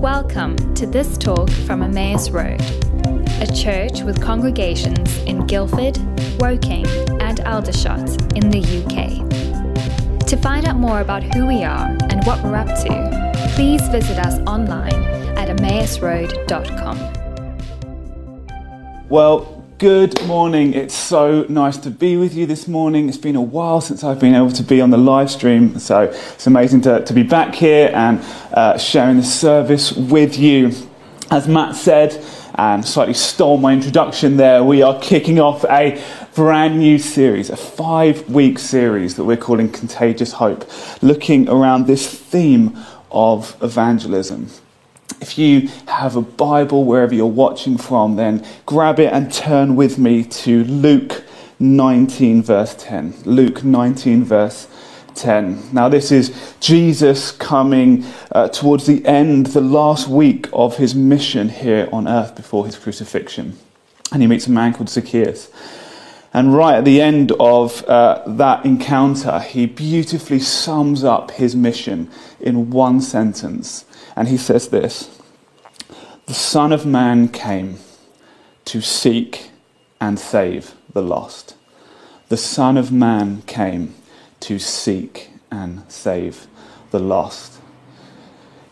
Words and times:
Welcome 0.00 0.56
to 0.76 0.86
this 0.86 1.18
talk 1.18 1.50
from 1.50 1.82
Emmaus 1.82 2.30
Road, 2.30 2.62
a 3.38 3.46
church 3.54 4.00
with 4.00 4.18
congregations 4.22 5.18
in 5.24 5.46
Guildford, 5.46 5.98
Woking, 6.40 6.86
and 7.20 7.40
Aldershot 7.40 8.08
in 8.34 8.48
the 8.48 8.60
UK. 8.80 9.28
To 10.26 10.36
find 10.38 10.66
out 10.66 10.76
more 10.76 11.02
about 11.02 11.22
who 11.22 11.46
we 11.46 11.64
are 11.64 11.94
and 12.08 12.24
what 12.24 12.42
we're 12.42 12.56
up 12.56 12.68
to, 12.68 13.52
please 13.54 13.86
visit 13.88 14.18
us 14.18 14.38
online 14.48 15.04
at 15.36 15.54
emmausroad.com. 15.54 16.96
Well, 19.10 19.59
good 19.80 20.22
morning. 20.26 20.74
It's 20.74 20.94
so 20.94 21.46
nice 21.48 21.78
to 21.78 21.90
be 21.90 22.18
with 22.18 22.34
you 22.34 22.44
this 22.44 22.68
morning. 22.68 23.08
It's 23.08 23.16
been 23.16 23.34
a 23.34 23.40
while 23.40 23.80
since 23.80 24.04
I've 24.04 24.20
been 24.20 24.34
able 24.34 24.50
to 24.50 24.62
be 24.62 24.82
on 24.82 24.90
the 24.90 24.98
live 24.98 25.30
stream, 25.30 25.78
so 25.78 26.02
it's 26.02 26.46
amazing 26.46 26.82
to, 26.82 27.02
to 27.02 27.14
be 27.14 27.22
back 27.22 27.54
here 27.54 27.90
and 27.94 28.20
uh, 28.52 28.76
sharing 28.76 29.16
the 29.16 29.22
service 29.22 29.92
with 29.92 30.36
you. 30.36 30.72
As 31.30 31.48
Matt 31.48 31.76
said, 31.76 32.22
and 32.56 32.84
slightly 32.84 33.14
stole 33.14 33.56
my 33.56 33.72
introduction 33.72 34.36
there, 34.36 34.62
we 34.62 34.82
are 34.82 35.00
kicking 35.00 35.40
off 35.40 35.64
a 35.64 35.98
brand 36.34 36.78
new 36.78 36.98
series, 36.98 37.48
a 37.48 37.56
five 37.56 38.28
week 38.28 38.58
series 38.58 39.16
that 39.16 39.24
we're 39.24 39.38
calling 39.38 39.72
Contagious 39.72 40.32
Hope, 40.34 40.70
looking 41.00 41.48
around 41.48 41.86
this 41.86 42.06
theme 42.06 42.76
of 43.10 43.56
evangelism. 43.62 44.50
If 45.20 45.36
you 45.36 45.68
have 45.86 46.16
a 46.16 46.22
Bible 46.22 46.84
wherever 46.84 47.14
you're 47.14 47.26
watching 47.26 47.76
from, 47.76 48.16
then 48.16 48.44
grab 48.66 48.98
it 48.98 49.12
and 49.12 49.32
turn 49.32 49.76
with 49.76 49.98
me 49.98 50.24
to 50.24 50.64
Luke 50.64 51.24
19, 51.58 52.42
verse 52.42 52.74
10. 52.78 53.14
Luke 53.24 53.62
19, 53.62 54.24
verse 54.24 54.66
10. 55.14 55.74
Now, 55.74 55.88
this 55.88 56.10
is 56.10 56.54
Jesus 56.60 57.32
coming 57.32 58.04
uh, 58.32 58.48
towards 58.48 58.86
the 58.86 59.04
end, 59.04 59.46
the 59.48 59.60
last 59.60 60.08
week 60.08 60.48
of 60.52 60.78
his 60.78 60.94
mission 60.94 61.50
here 61.50 61.88
on 61.92 62.08
earth 62.08 62.34
before 62.34 62.64
his 62.64 62.78
crucifixion. 62.78 63.58
And 64.12 64.22
he 64.22 64.28
meets 64.28 64.46
a 64.46 64.50
man 64.50 64.72
called 64.72 64.88
Zacchaeus. 64.88 65.50
And 66.32 66.54
right 66.54 66.76
at 66.76 66.84
the 66.84 67.00
end 67.00 67.32
of 67.40 67.84
uh, 67.84 68.22
that 68.26 68.64
encounter, 68.64 69.40
he 69.40 69.66
beautifully 69.66 70.38
sums 70.38 71.02
up 71.02 71.32
his 71.32 71.56
mission 71.56 72.08
in 72.40 72.70
one 72.70 73.00
sentence. 73.00 73.84
And 74.16 74.28
he 74.28 74.36
says 74.36 74.68
this 74.68 75.20
The 76.26 76.34
Son 76.34 76.72
of 76.72 76.84
Man 76.86 77.28
came 77.28 77.78
to 78.66 78.80
seek 78.80 79.50
and 80.00 80.18
save 80.18 80.74
the 80.92 81.02
lost. 81.02 81.54
The 82.28 82.36
Son 82.36 82.76
of 82.76 82.92
Man 82.92 83.42
came 83.42 83.94
to 84.40 84.58
seek 84.58 85.30
and 85.50 85.82
save 85.90 86.46
the 86.90 87.00
lost. 87.00 87.60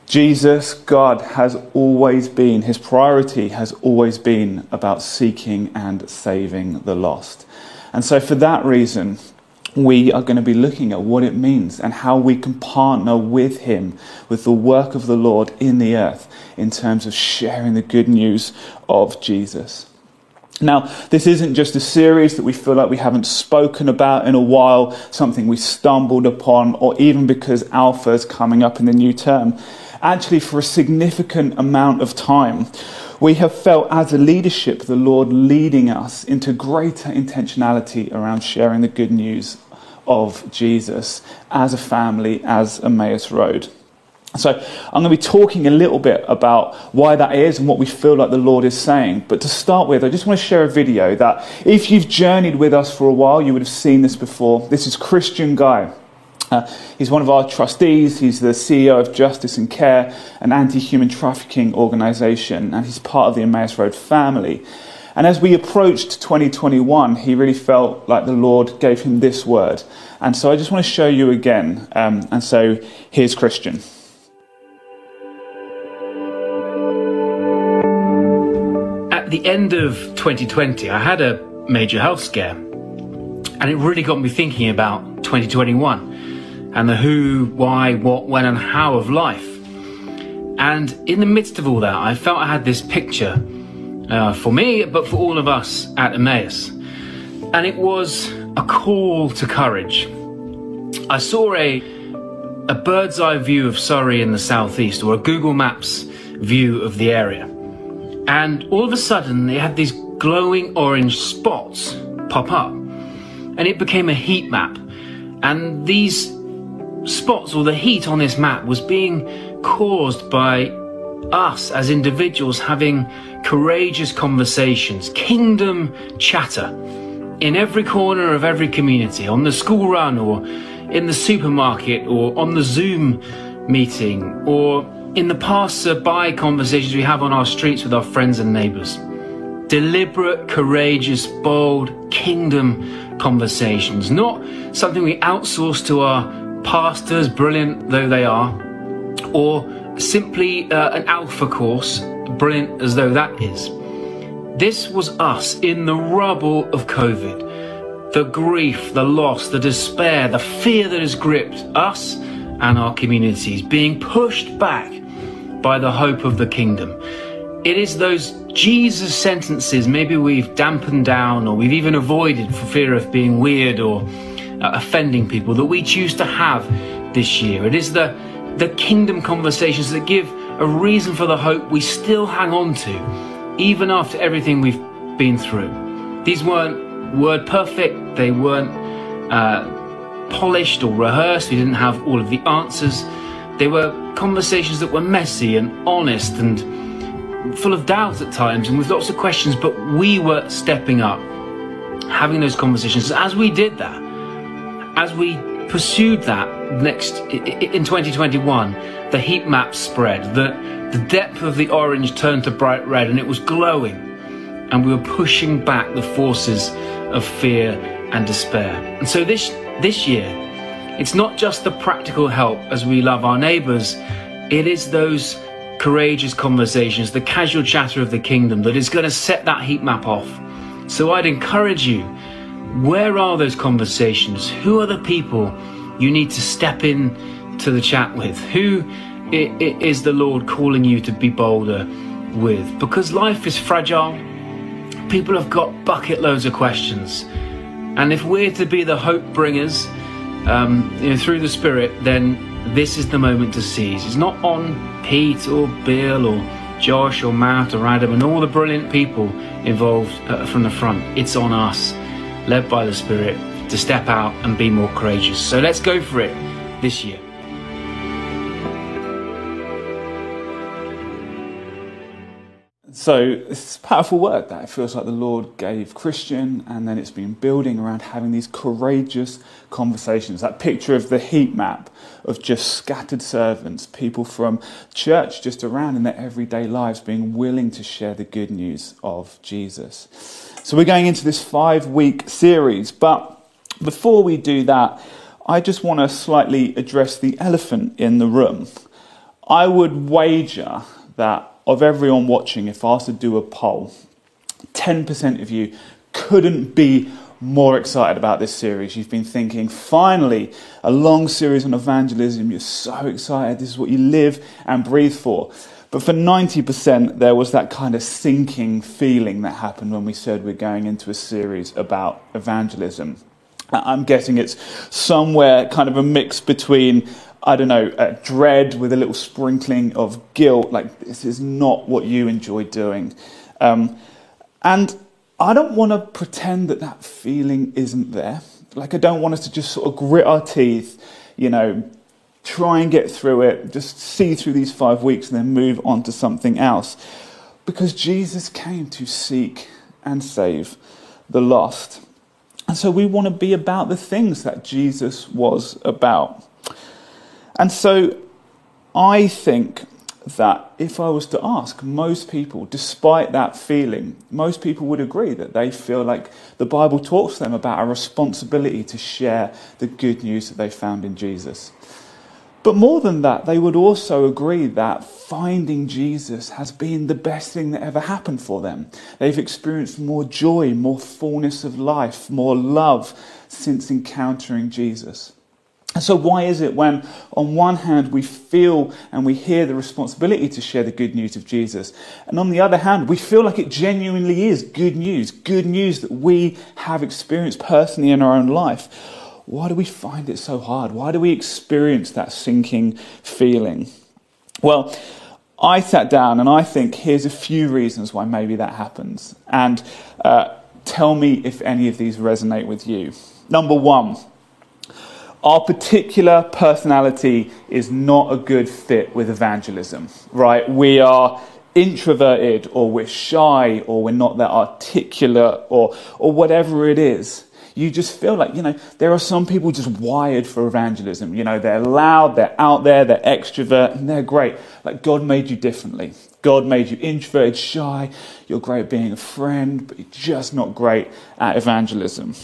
Jesus, 0.07 0.73
God, 0.73 1.21
has 1.21 1.57
always 1.75 2.29
been, 2.29 2.63
his 2.63 2.79
priority 2.79 3.49
has 3.49 3.73
always 3.83 4.17
been 4.17 4.67
about 4.71 5.03
seeking 5.03 5.71
and 5.75 6.09
saving 6.09 6.81
the 6.81 6.95
lost. 6.95 7.47
And 7.93 8.03
so, 8.03 8.19
for 8.19 8.35
that 8.37 8.65
reason, 8.65 9.19
we 9.85 10.13
are 10.13 10.23
going 10.23 10.37
to 10.37 10.43
be 10.43 10.55
looking 10.55 10.93
at 10.93 11.03
what 11.03 11.23
it 11.23 11.35
means 11.35 11.81
and 11.81 11.93
how 11.93 12.17
we 12.17 12.37
can 12.37 12.55
partner 12.55 13.17
with 13.17 13.61
Him, 13.61 13.99
with 14.29 14.45
the 14.45 14.53
work 14.53 14.95
of 14.95 15.07
the 15.07 15.17
Lord 15.17 15.53
in 15.61 15.79
the 15.79 15.97
earth, 15.97 16.29
in 16.57 16.71
terms 16.71 17.07
of 17.07 17.15
sharing 17.15 17.75
the 17.75 17.83
good 17.83 18.09
news 18.09 18.53
of 18.89 19.21
Jesus. 19.21 19.87
Now, 20.61 20.93
this 21.11 21.29
isn't 21.29 21.55
just 21.55 21.77
a 21.77 21.81
series 21.81 22.37
that 22.37 22.43
we 22.43 22.53
feel 22.53 22.75
like 22.75 22.91
we 22.91 22.97
haven't 22.97 23.27
spoken 23.27 23.89
about 23.89 24.27
in 24.27 24.35
a 24.35 24.41
while, 24.41 24.93
something 25.13 25.47
we 25.47 25.57
stumbled 25.57 26.27
upon, 26.27 26.75
or 26.77 27.01
even 27.01 27.29
because 27.29 27.63
Alpha 27.71 28.11
is 28.11 28.25
coming 28.25 28.65
up 28.65 28.81
in 28.81 28.87
the 28.87 28.93
new 28.93 29.13
term. 29.13 29.57
Actually, 30.03 30.41
for 30.41 30.59
a 30.59 30.63
significant 30.63 31.59
amount 31.59 32.03
of 32.03 32.15
time, 32.17 32.67
we 33.21 33.35
have 33.35 33.53
felt 33.53 33.89
as 33.91 34.13
a 34.13 34.19
leadership 34.19 34.83
the 34.83 34.97
Lord 34.97 35.33
leading 35.33 35.91
us 35.91 36.25
into 36.25 36.53
greater 36.53 37.09
intentionality 37.09 38.13
around 38.13 38.43
sharing 38.43 38.81
the 38.81 38.89
good 38.89 39.11
news 39.11 39.57
of 40.09 40.51
Jesus 40.51 41.23
as 41.51 41.75
a 41.75 41.79
family, 41.79 42.43
as 42.45 42.81
Emmaus 42.81 43.31
Road. 43.31 43.69
So, 44.37 44.51
I'm 44.53 45.03
going 45.03 45.05
to 45.05 45.11
be 45.11 45.17
talking 45.17 45.67
a 45.67 45.71
little 45.71 45.99
bit 45.99 46.25
about 46.29 46.75
why 46.95 47.17
that 47.17 47.35
is 47.35 47.59
and 47.59 47.67
what 47.67 47.79
we 47.79 47.87
feel 47.87 48.15
like 48.15 48.31
the 48.31 48.37
Lord 48.37 48.65
is 48.65 48.79
saying. 48.79 49.25
But 49.27 49.41
to 49.41 49.49
start 49.49 49.89
with, 49.89 50.05
I 50.05 50.11
just 50.11 50.27
want 50.27 50.39
to 50.39 50.45
share 50.45 50.65
a 50.65 50.69
video 50.69 51.17
that 51.17 51.49
if 51.65 51.91
you've 51.91 52.09
journeyed 52.09 52.57
with 52.57 52.75
us 52.75 52.97
for 52.97 53.09
a 53.09 53.13
while, 53.13 53.41
you 53.41 53.53
would 53.55 53.63
have 53.63 53.69
seen 53.69 54.03
this 54.03 54.17
before. 54.17 54.69
This 54.69 54.87
is 54.87 54.97
Christian 54.97 55.57
Guy. 55.57 55.93
Uh, 56.51 56.67
he's 56.97 57.11
one 57.11 57.23
of 57.23 57.29
our 57.29 57.49
trustees. 57.49 58.21
He's 58.21 58.41
the 58.41 58.49
CEO 58.49 59.01
of 59.01 59.15
Justice 59.15 59.59
and 59.59 59.71
Care, 59.71 60.15
an 60.41 60.53
anti 60.53 60.79
human 60.79 61.09
trafficking 61.09 61.75
organization, 61.75 62.75
and 62.75 62.87
he's 62.87 62.99
part 62.99 63.29
of 63.29 63.35
the 63.35 63.43
Emmaus 63.43 63.79
Road 63.79 63.95
family. 63.95 64.65
And 65.15 65.27
as 65.27 65.41
we 65.41 65.55
approached 65.55 66.21
2021, 66.21 67.17
he 67.17 67.35
really 67.35 67.55
felt 67.55 68.09
like 68.09 68.27
the 68.27 68.33
Lord 68.33 68.79
gave 68.81 69.03
him 69.03 69.21
this 69.21 69.45
word. 69.45 69.83
And 70.21 70.37
so 70.37 70.51
I 70.51 70.57
just 70.57 70.71
want 70.71 70.85
to 70.85 70.91
show 70.91 71.09
you 71.09 71.31
again. 71.31 71.89
Um, 71.93 72.27
and 72.31 72.43
so 72.43 72.79
here's 73.11 73.35
Christian. 73.35 73.77
At 79.13 79.31
the 79.31 79.45
end 79.45 79.73
of 79.73 79.95
2020, 80.17 80.91
I 80.91 80.99
had 80.99 81.21
a 81.21 81.43
major 81.69 82.01
health 82.01 82.21
scare. 82.21 82.55
And 82.55 83.65
it 83.65 83.77
really 83.77 84.03
got 84.03 84.21
me 84.21 84.29
thinking 84.29 84.69
about 84.69 85.25
2021 85.25 86.73
and 86.75 86.89
the 86.89 86.97
who, 86.97 87.47
why, 87.55 87.95
what, 87.95 88.29
when, 88.29 88.45
and 88.45 88.57
how 88.57 88.95
of 88.95 89.11
life. 89.11 89.47
And 90.59 90.97
in 91.07 91.21
the 91.21 91.27
midst 91.27 91.59
of 91.59 91.67
all 91.67 91.81
that, 91.81 91.95
I 91.95 92.15
felt 92.15 92.39
I 92.39 92.47
had 92.47 92.65
this 92.65 92.83
picture 92.83 93.43
uh, 94.11 94.33
for 94.33 94.53
me, 94.53 94.85
but 94.85 95.07
for 95.07 95.17
all 95.17 95.39
of 95.39 95.49
us 95.49 95.87
at 95.97 96.15
Emmaus. 96.15 96.69
And 96.69 97.67
it 97.67 97.77
was 97.77 98.31
a 98.57 98.65
call 98.67 99.31
to 99.31 99.47
courage. 99.47 100.09
I 101.11 101.19
saw 101.19 101.55
a, 101.55 101.79
a 102.69 102.75
bird's 102.75 103.21
eye 103.21 103.39
view 103.39 103.67
of 103.69 103.79
Surrey 103.79 104.21
in 104.21 104.33
the 104.33 104.39
southeast, 104.39 105.03
or 105.03 105.15
a 105.15 105.19
Google 105.19 105.55
Maps 105.55 106.03
view 106.03 106.83
of 106.83 106.99
the 106.99 107.13
area. 107.13 107.45
And 108.27 108.65
all 108.71 108.85
of 108.85 108.93
a 108.93 108.97
sudden, 108.97 109.47
they 109.47 109.59
had 109.59 109.77
these 109.77 109.93
glowing 110.19 110.77
orange 110.77 111.19
spots 111.19 111.97
pop 112.29 112.53
up. 112.53 112.73
And 112.73 113.61
it 113.61 113.79
became 113.79 114.09
a 114.09 114.15
heat 114.15 114.51
map. 114.51 114.77
And 115.43 115.87
these 115.87 116.27
spots, 117.05 117.55
or 117.55 117.65
the 117.65 117.75
heat 117.75 118.07
on 118.07 118.19
this 118.19 118.37
map, 118.37 118.65
was 118.67 118.81
being 118.81 119.63
caused 119.63 120.29
by 120.31 120.71
us 121.33 121.71
as 121.71 121.91
individuals 121.91 122.59
having 122.59 123.07
courageous 123.45 124.13
conversations, 124.13 125.11
kingdom 125.11 125.95
chatter 126.19 126.69
in 127.41 127.55
every 127.55 127.85
corner 127.85 128.35
of 128.35 128.45
every 128.45 128.69
community, 128.69 129.29
on 129.29 129.45
the 129.45 129.53
school 129.53 129.91
run 129.91 130.19
or 130.19 130.45
in 130.91 131.07
the 131.07 131.13
supermarket 131.13 132.07
or 132.07 132.37
on 132.39 132.55
the 132.55 132.63
Zoom 132.63 133.23
meeting 133.69 134.23
or 134.47 134.83
in 135.15 135.29
the 135.29 135.35
passer-by 135.35 136.33
conversations 136.33 136.95
we 136.95 137.03
have 137.03 137.23
on 137.23 137.33
our 137.33 137.47
streets 137.47 137.85
with 137.85 137.93
our 137.93 138.03
friends 138.03 138.39
and 138.39 138.53
neighbors. 138.53 138.97
Deliberate, 139.69 140.49
courageous, 140.49 141.27
bold, 141.27 142.11
kingdom 142.11 143.19
conversations, 143.19 144.11
not 144.11 144.43
something 144.75 145.03
we 145.03 145.19
outsource 145.21 145.87
to 145.87 146.01
our 146.01 146.63
pastors, 146.63 147.29
brilliant 147.29 147.91
though 147.91 148.09
they 148.09 148.25
are, 148.25 148.51
or 149.33 149.63
simply 149.99 150.71
uh, 150.71 150.91
an 150.91 151.07
alpha 151.07 151.47
course, 151.47 152.01
brilliant 152.39 152.83
as 152.83 152.95
though 152.95 153.11
that 153.11 153.41
is. 153.43 153.69
This 154.59 154.89
was 154.89 155.11
us 155.21 155.59
in 155.61 155.87
the 155.87 155.95
rubble 155.95 156.65
of 156.75 156.87
COVID. 156.87 158.13
The 158.13 158.25
grief, 158.25 158.95
the 158.95 159.05
loss, 159.05 159.49
the 159.49 159.61
despair, 159.61 160.29
the 160.29 160.39
fear 160.39 160.89
that 160.89 161.01
has 161.01 161.15
gripped 161.15 161.57
us 161.77 162.17
and 162.17 162.79
our 162.79 162.95
communities, 162.95 163.63
being 163.63 164.01
pushed 164.01 164.59
back 164.59 164.93
by 165.63 165.79
the 165.79 165.93
hope 165.93 166.25
of 166.25 166.39
the 166.39 166.47
kingdom. 166.47 166.91
It 167.65 167.77
is 167.77 167.99
those 167.99 168.33
Jesus 168.53 169.15
sentences 169.15 169.87
maybe 169.87 170.17
we've 170.17 170.53
dampened 170.55 171.05
down 171.05 171.47
or 171.47 171.57
we've 171.57 171.73
even 171.73 171.95
avoided 171.95 172.55
for 172.55 172.67
fear 172.67 172.95
of 172.95 173.13
being 173.13 173.39
weird 173.39 173.79
or 173.79 174.03
uh, 174.61 174.73
offending 174.75 175.29
people 175.29 175.55
that 175.55 175.67
we 175.67 175.83
choose 175.83 176.15
to 176.15 176.25
have 176.25 176.67
this 177.15 177.43
year. 177.43 177.65
It 177.65 177.75
is 177.75 177.93
the 177.93 178.13
the 178.59 178.69
kingdom 178.71 179.23
conversations 179.23 179.91
that 179.91 180.05
give 180.07 180.31
a 180.61 180.67
reason 180.67 181.15
for 181.15 181.27
the 181.27 181.37
hope 181.37 181.71
we 181.71 181.81
still 181.81 182.27
hang 182.27 182.53
on 182.53 182.75
to, 182.75 183.55
even 183.57 183.91
after 183.91 184.19
everything 184.19 184.61
we've 184.61 184.81
been 185.17 185.39
through. 185.39 186.23
These 186.25 186.43
weren't 186.43 187.17
word 187.17 187.47
perfect, 187.47 188.17
they 188.17 188.33
weren't 188.33 188.71
uh, 189.33 190.29
polished 190.31 190.83
or 190.83 190.93
rehearsed, 190.93 191.51
we 191.51 191.57
didn't 191.57 191.75
have 191.75 192.05
all 192.07 192.21
of 192.21 192.31
the 192.31 192.39
answers. 192.41 193.05
They 193.59 193.69
were 193.69 193.93
conversations 194.17 194.81
that 194.81 194.91
were 194.91 195.01
messy 195.01 195.57
and 195.57 195.89
honest 195.89 196.35
and 196.35 197.57
full 197.57 197.73
of 197.73 197.87
doubt 197.87 198.21
at 198.21 198.33
times 198.33 198.69
and 198.69 198.77
with 198.77 198.91
lots 198.91 199.09
of 199.09 199.17
questions, 199.17 199.55
but 199.55 199.79
we 199.93 200.19
were 200.19 200.49
stepping 200.49 201.01
up, 201.01 201.21
having 202.11 202.41
those 202.41 202.57
conversations. 202.57 203.13
As 203.13 203.37
we 203.37 203.51
did 203.51 203.79
that, 203.79 204.03
as 204.97 205.15
we 205.15 205.37
pursued 205.69 206.23
that 206.23 206.49
next 206.83 207.19
in 207.31 207.85
2021, 207.85 208.73
the 209.11 209.19
heat 209.19 209.47
map 209.47 209.75
spread, 209.75 210.35
the, 210.35 210.49
the 210.97 211.05
depth 211.07 211.43
of 211.43 211.57
the 211.57 211.69
orange 211.69 212.15
turned 212.15 212.45
to 212.45 212.51
bright 212.51 212.87
red 212.87 213.09
and 213.09 213.19
it 213.19 213.27
was 213.27 213.39
glowing. 213.39 213.97
And 214.71 214.85
we 214.85 214.95
were 214.95 215.03
pushing 215.03 215.65
back 215.65 215.95
the 215.95 216.03
forces 216.03 216.71
of 217.15 217.25
fear 217.25 217.73
and 218.13 218.27
despair. 218.27 218.73
And 218.99 219.09
so 219.09 219.25
this, 219.25 219.51
this 219.81 220.07
year, 220.07 220.27
it's 220.99 221.15
not 221.15 221.39
just 221.39 221.65
the 221.65 221.71
practical 221.71 222.29
help 222.29 222.59
as 222.73 222.85
we 222.85 223.01
love 223.01 223.25
our 223.25 223.39
neighbours, 223.39 223.95
it 224.51 224.67
is 224.67 224.91
those 224.91 225.41
courageous 225.79 226.35
conversations, 226.35 227.13
the 227.13 227.21
casual 227.21 227.63
chatter 227.63 228.03
of 228.03 228.11
the 228.11 228.19
kingdom 228.19 228.63
that 228.63 228.77
is 228.77 228.89
going 228.89 229.05
to 229.05 229.11
set 229.11 229.45
that 229.45 229.63
heat 229.63 229.83
map 229.83 230.07
off. 230.07 230.29
So 230.91 231.13
I'd 231.13 231.27
encourage 231.27 231.87
you 231.87 232.03
where 232.77 233.19
are 233.19 233.37
those 233.37 233.55
conversations? 233.55 234.49
Who 234.49 234.81
are 234.81 234.87
the 234.87 234.99
people 234.99 235.53
you 235.99 236.11
need 236.11 236.31
to 236.31 236.41
step 236.41 236.85
in 236.85 237.59
to 237.59 237.71
the 237.71 237.81
chat 237.81 238.15
with? 238.17 238.39
Who 238.51 238.85
is 239.33 240.03
the 240.03 240.13
Lord 240.13 240.47
calling 240.47 240.85
you 240.85 241.01
to 241.01 241.13
be 241.13 241.29
bolder 241.29 241.87
with? 242.35 242.79
Because 242.79 243.13
life 243.13 243.47
is 243.47 243.59
fragile. 243.59 244.13
People 245.09 245.35
have 245.35 245.51
got 245.51 245.85
bucket 245.85 246.21
loads 246.21 246.45
of 246.45 246.53
questions. 246.53 247.25
And 247.97 248.13
if 248.13 248.23
we're 248.23 248.53
to 248.53 248.65
be 248.65 248.85
the 248.85 248.97
hope 248.97 249.25
bringers 249.33 249.87
um, 250.47 250.97
you 251.01 251.11
know, 251.11 251.17
through 251.17 251.41
the 251.41 251.49
Spirit, 251.49 251.93
then 252.05 252.75
this 252.75 252.97
is 252.97 253.09
the 253.09 253.19
moment 253.19 253.55
to 253.55 253.63
seize. 253.63 254.05
It's 254.07 254.15
not 254.15 254.37
on 254.45 255.03
Pete 255.03 255.49
or 255.49 255.67
Bill 255.85 256.27
or 256.27 256.79
Josh 256.79 257.25
or 257.25 257.33
Matt 257.33 257.75
or 257.75 257.87
Adam 257.87 258.13
and 258.13 258.23
all 258.23 258.41
the 258.41 258.47
brilliant 258.47 258.93
people 258.93 259.29
involved 259.67 260.13
uh, 260.29 260.47
from 260.47 260.63
the 260.63 260.71
front. 260.71 261.03
It's 261.19 261.35
on 261.35 261.53
us 261.53 261.93
led 262.49 262.69
by 262.69 262.87
the 262.87 262.95
Spirit, 262.95 263.37
to 263.69 263.77
step 263.77 264.09
out 264.09 264.35
and 264.45 264.57
be 264.57 264.71
more 264.71 264.89
courageous. 264.95 265.39
So 265.39 265.61
let's 265.61 265.81
go 265.81 266.01
for 266.01 266.21
it 266.21 266.35
this 266.81 267.05
year. 267.05 267.21
So 272.91 273.23
it's 273.49 273.77
powerful 273.77 274.19
work 274.19 274.49
that 274.49 274.65
it 274.65 274.69
feels 274.69 274.95
like 274.97 275.05
the 275.05 275.13
Lord 275.13 275.57
gave 275.57 275.95
Christian, 275.95 276.65
and 276.67 276.89
then 276.89 276.99
it's 276.99 277.11
been 277.11 277.35
building 277.35 277.79
around 277.79 278.03
having 278.03 278.33
these 278.33 278.49
courageous 278.49 279.39
conversations. 279.71 280.41
That 280.41 280.59
picture 280.59 280.95
of 280.95 281.09
the 281.09 281.19
heat 281.19 281.55
map 281.55 281.91
of 282.25 282.43
just 282.43 282.75
scattered 282.75 283.23
servants, 283.23 283.87
people 283.87 284.25
from 284.25 284.61
church 284.93 285.43
just 285.43 285.63
around 285.63 285.97
in 285.97 286.03
their 286.03 286.17
everyday 286.17 286.67
lives 286.67 287.01
being 287.01 287.35
willing 287.35 287.71
to 287.73 287.83
share 287.83 288.15
the 288.15 288.25
good 288.25 288.51
news 288.51 288.95
of 289.03 289.39
Jesus. 289.43 290.48
So 290.69 290.77
we're 290.77 290.85
going 290.85 291.07
into 291.07 291.25
this 291.25 291.43
five 291.43 291.87
week 291.87 292.29
series, 292.29 292.93
but 292.93 293.41
before 293.83 294.23
we 294.23 294.37
do 294.37 294.65
that, 294.65 295.01
I 295.47 295.63
just 295.63 295.83
want 295.83 296.01
to 296.01 296.11
slightly 296.11 296.75
address 296.75 297.19
the 297.19 297.41
elephant 297.41 297.99
in 297.99 298.19
the 298.19 298.27
room. 298.27 298.69
I 299.49 299.67
would 299.67 300.11
wager 300.11 300.83
that 301.17 301.51
of 301.67 301.83
everyone 301.83 302.27
watching, 302.27 302.69
if 302.69 302.85
I 302.85 302.93
asked 302.93 303.07
to 303.07 303.15
do 303.15 303.39
a 303.39 303.41
poll, 303.41 303.95
10% 304.75 305.41
of 305.41 305.51
you 305.51 305.75
couldn't 306.13 306.75
be 306.75 307.11
more 307.41 307.79
excited 307.79 308.19
about 308.19 308.39
this 308.39 308.55
series. 308.55 308.95
You've 308.95 309.09
been 309.09 309.25
thinking, 309.25 309.71
finally, 309.71 310.53
a 310.85 310.91
long 310.91 311.29
series 311.29 311.65
on 311.65 311.73
evangelism. 311.73 312.51
You're 312.51 312.61
so 312.61 313.07
excited. 313.07 313.59
This 313.59 313.71
is 313.71 313.79
what 313.79 313.89
you 313.89 313.97
live 313.97 314.45
and 314.67 314.85
breathe 314.85 315.15
for. 315.15 315.51
But 315.91 316.03
for 316.03 316.13
90%, 316.13 317.19
there 317.19 317.35
was 317.35 317.53
that 317.53 317.71
kind 317.71 317.95
of 317.95 318.03
sinking 318.03 318.83
feeling 318.83 319.41
that 319.43 319.55
happened 319.55 319.93
when 319.93 320.05
we 320.05 320.13
said 320.13 320.45
we're 320.45 320.53
going 320.53 320.87
into 320.87 321.11
a 321.11 321.15
series 321.15 321.75
about 321.77 322.23
evangelism. 322.35 323.17
I'm 323.73 324.05
guessing 324.05 324.39
it's 324.39 324.57
somewhere 324.95 325.69
kind 325.69 325.89
of 325.89 325.97
a 325.97 326.03
mix 326.03 326.41
between, 326.41 327.09
I 327.43 327.57
don't 327.57 327.69
know, 327.69 328.19
dread 328.23 328.75
with 328.75 328.93
a 328.93 328.97
little 328.97 329.15
sprinkling 329.15 329.97
of 329.97 330.35
guilt, 330.35 330.73
like 330.73 331.01
this 331.01 331.25
is 331.25 331.41
not 331.41 331.89
what 331.89 332.05
you 332.05 332.29
enjoy 332.29 332.65
doing. 332.65 333.15
Um, 333.61 333.99
and 334.63 334.95
I 335.41 335.55
don't 335.55 335.75
want 335.75 335.93
to 335.93 335.99
pretend 335.99 336.69
that 336.69 336.81
that 336.81 337.05
feeling 337.05 337.73
isn't 337.77 338.13
there. 338.13 338.43
Like, 338.75 338.93
I 338.93 338.99
don't 338.99 339.21
want 339.21 339.35
us 339.35 339.41
to 339.41 339.53
just 339.53 339.73
sort 339.73 339.87
of 339.87 339.97
grit 339.97 340.27
our 340.27 340.41
teeth, 340.41 341.03
you 341.37 341.49
know, 341.49 341.89
try 342.49 342.81
and 342.81 342.91
get 342.91 343.11
through 343.11 343.43
it, 343.43 343.71
just 343.71 343.99
see 343.99 344.35
through 344.35 344.55
these 344.55 344.73
five 344.73 345.03
weeks 345.03 345.29
and 345.29 345.37
then 345.37 345.53
move 345.53 345.79
on 345.85 346.03
to 346.03 346.11
something 346.11 346.59
else. 346.59 346.97
Because 347.67 347.93
Jesus 347.93 348.49
came 348.49 348.89
to 348.89 349.05
seek 349.05 349.69
and 350.03 350.25
save 350.25 350.79
the 351.29 351.43
lost. 351.43 352.01
And 352.67 352.75
so 352.77 352.91
we 352.91 353.05
want 353.05 353.27
to 353.27 353.31
be 353.31 353.53
about 353.53 353.91
the 353.91 353.99
things 353.99 354.45
that 354.45 354.65
Jesus 354.65 355.29
was 355.29 355.79
about. 355.85 356.43
And 357.59 357.71
so 357.71 358.17
I 358.95 359.29
think 359.29 359.85
that 360.37 360.73
if 360.79 361.01
I 361.01 361.11
was 361.11 361.27
to 361.27 361.41
ask 361.43 361.83
most 361.83 362.31
people, 362.31 362.65
despite 362.65 363.33
that 363.33 363.57
feeling, 363.57 364.17
most 364.31 364.63
people 364.63 364.87
would 364.87 365.01
agree 365.01 365.35
that 365.35 365.53
they 365.53 365.71
feel 365.71 366.03
like 366.03 366.31
the 366.57 366.67
Bible 366.67 366.99
talks 366.99 367.35
to 367.35 367.45
them 367.45 367.55
about 367.55 367.83
a 367.83 367.87
responsibility 367.87 368.85
to 368.85 368.97
share 368.97 369.53
the 369.79 369.87
good 369.87 370.23
news 370.23 370.49
that 370.49 370.57
they 370.57 370.71
found 370.71 371.05
in 371.05 371.15
Jesus. 371.15 371.73
But 372.63 372.77
more 372.77 373.01
than 373.01 373.23
that, 373.23 373.47
they 373.47 373.59
would 373.59 373.77
also 373.77 374.27
agree 374.27 374.67
that 374.67 375.05
finding 375.05 375.87
Jesus 375.87 376.51
has 376.51 376.73
been 376.73 377.07
the 377.07 377.15
best 377.15 377.53
thing 377.53 377.71
that 377.71 377.83
ever 377.83 378.01
happened 378.01 378.43
for 378.43 378.61
them. 378.61 378.91
They've 379.19 379.39
experienced 379.39 379.99
more 379.99 380.25
joy, 380.25 380.75
more 380.75 380.99
fullness 380.99 381.63
of 381.65 381.79
life, 381.79 382.29
more 382.29 382.57
love 382.57 383.19
since 383.47 383.91
encountering 383.91 384.71
Jesus. 384.71 385.33
And 385.95 386.03
so, 386.03 386.17
why 386.17 386.45
is 386.45 386.61
it 386.61 386.75
when, 386.75 387.07
on 387.33 387.55
one 387.55 387.77
hand, 387.77 388.13
we 388.13 388.23
feel 388.23 388.93
and 389.11 389.25
we 389.25 389.35
hear 389.35 389.65
the 389.65 389.75
responsibility 389.75 390.49
to 390.51 390.61
share 390.61 390.83
the 390.83 390.93
good 390.93 391.15
news 391.15 391.35
of 391.35 391.47
Jesus, 391.47 391.93
and 392.27 392.39
on 392.39 392.51
the 392.51 392.61
other 392.61 392.77
hand, 392.77 393.09
we 393.09 393.17
feel 393.17 393.43
like 393.43 393.59
it 393.59 393.71
genuinely 393.71 394.49
is 394.49 394.63
good 394.63 394.97
news, 394.97 395.31
good 395.31 395.65
news 395.65 396.01
that 396.03 396.11
we 396.11 396.59
have 396.77 397.03
experienced 397.03 397.59
personally 397.59 398.11
in 398.11 398.21
our 398.21 398.37
own 398.37 398.49
life? 398.49 398.89
Why 399.49 399.67
do 399.67 399.75
we 399.75 399.85
find 399.87 400.29
it 400.29 400.39
so 400.39 400.59
hard? 400.59 400.93
Why 400.93 401.11
do 401.11 401.19
we 401.21 401.33
experience 401.33 402.11
that 402.11 402.33
sinking 402.33 402.99
feeling? 403.23 403.89
Well, 404.61 404.95
I 405.59 405.81
sat 405.81 406.11
down 406.11 406.39
and 406.39 406.51
I 406.51 406.63
think 406.63 406.95
here's 406.95 407.25
a 407.25 407.31
few 407.31 407.71
reasons 407.71 408.13
why 408.13 408.27
maybe 408.27 408.57
that 408.57 408.75
happens. 408.75 409.35
And 409.47 409.83
uh, 410.23 410.59
tell 410.85 411.15
me 411.15 411.41
if 411.47 411.63
any 411.63 411.89
of 411.89 411.97
these 411.97 412.19
resonate 412.19 412.67
with 412.67 412.87
you. 412.87 413.15
Number 413.49 413.75
one, 413.75 414.19
our 415.43 415.63
particular 415.63 416.43
personality 416.53 417.51
is 417.71 417.91
not 417.91 418.31
a 418.31 418.37
good 418.37 418.69
fit 418.69 419.15
with 419.15 419.31
evangelism, 419.31 420.11
right? 420.31 420.69
We 420.69 421.01
are 421.01 421.41
introverted 421.75 422.69
or 422.73 422.91
we're 422.91 423.07
shy 423.07 423.81
or 423.87 424.03
we're 424.03 424.11
not 424.11 424.37
that 424.37 424.51
articulate 424.51 425.63
or, 425.71 425.97
or 426.19 426.33
whatever 426.33 426.87
it 426.87 426.99
is 426.99 427.48
you 427.79 427.93
just 427.93 428.19
feel 428.19 428.35
like, 428.35 428.55
you 428.57 428.63
know, 428.63 428.73
there 428.99 429.13
are 429.13 429.21
some 429.21 429.47
people 429.47 429.71
just 429.71 429.89
wired 429.89 430.47
for 430.47 430.67
evangelism. 430.67 431.35
You 431.35 431.45
know, 431.45 431.61
they're 431.61 431.81
loud, 431.81 432.35
they're 432.35 432.55
out 432.59 432.83
there, 432.83 433.05
they're 433.05 433.21
extrovert, 433.21 433.95
and 433.95 434.09
they're 434.09 434.23
great. 434.23 434.57
Like 434.83 435.03
God 435.03 435.23
made 435.23 435.49
you 435.49 435.57
differently. 435.57 436.13
God 436.43 436.67
made 436.67 436.89
you 436.89 436.99
introverted, 437.01 437.57
shy. 437.57 438.11
You're 438.49 438.61
great 438.61 438.81
at 438.81 438.91
being 438.91 439.13
a 439.13 439.17
friend, 439.17 439.87
but 439.87 439.99
you're 439.99 440.09
just 440.11 440.55
not 440.55 440.75
great 440.75 441.09
at 441.39 441.57
evangelism. 441.57 442.35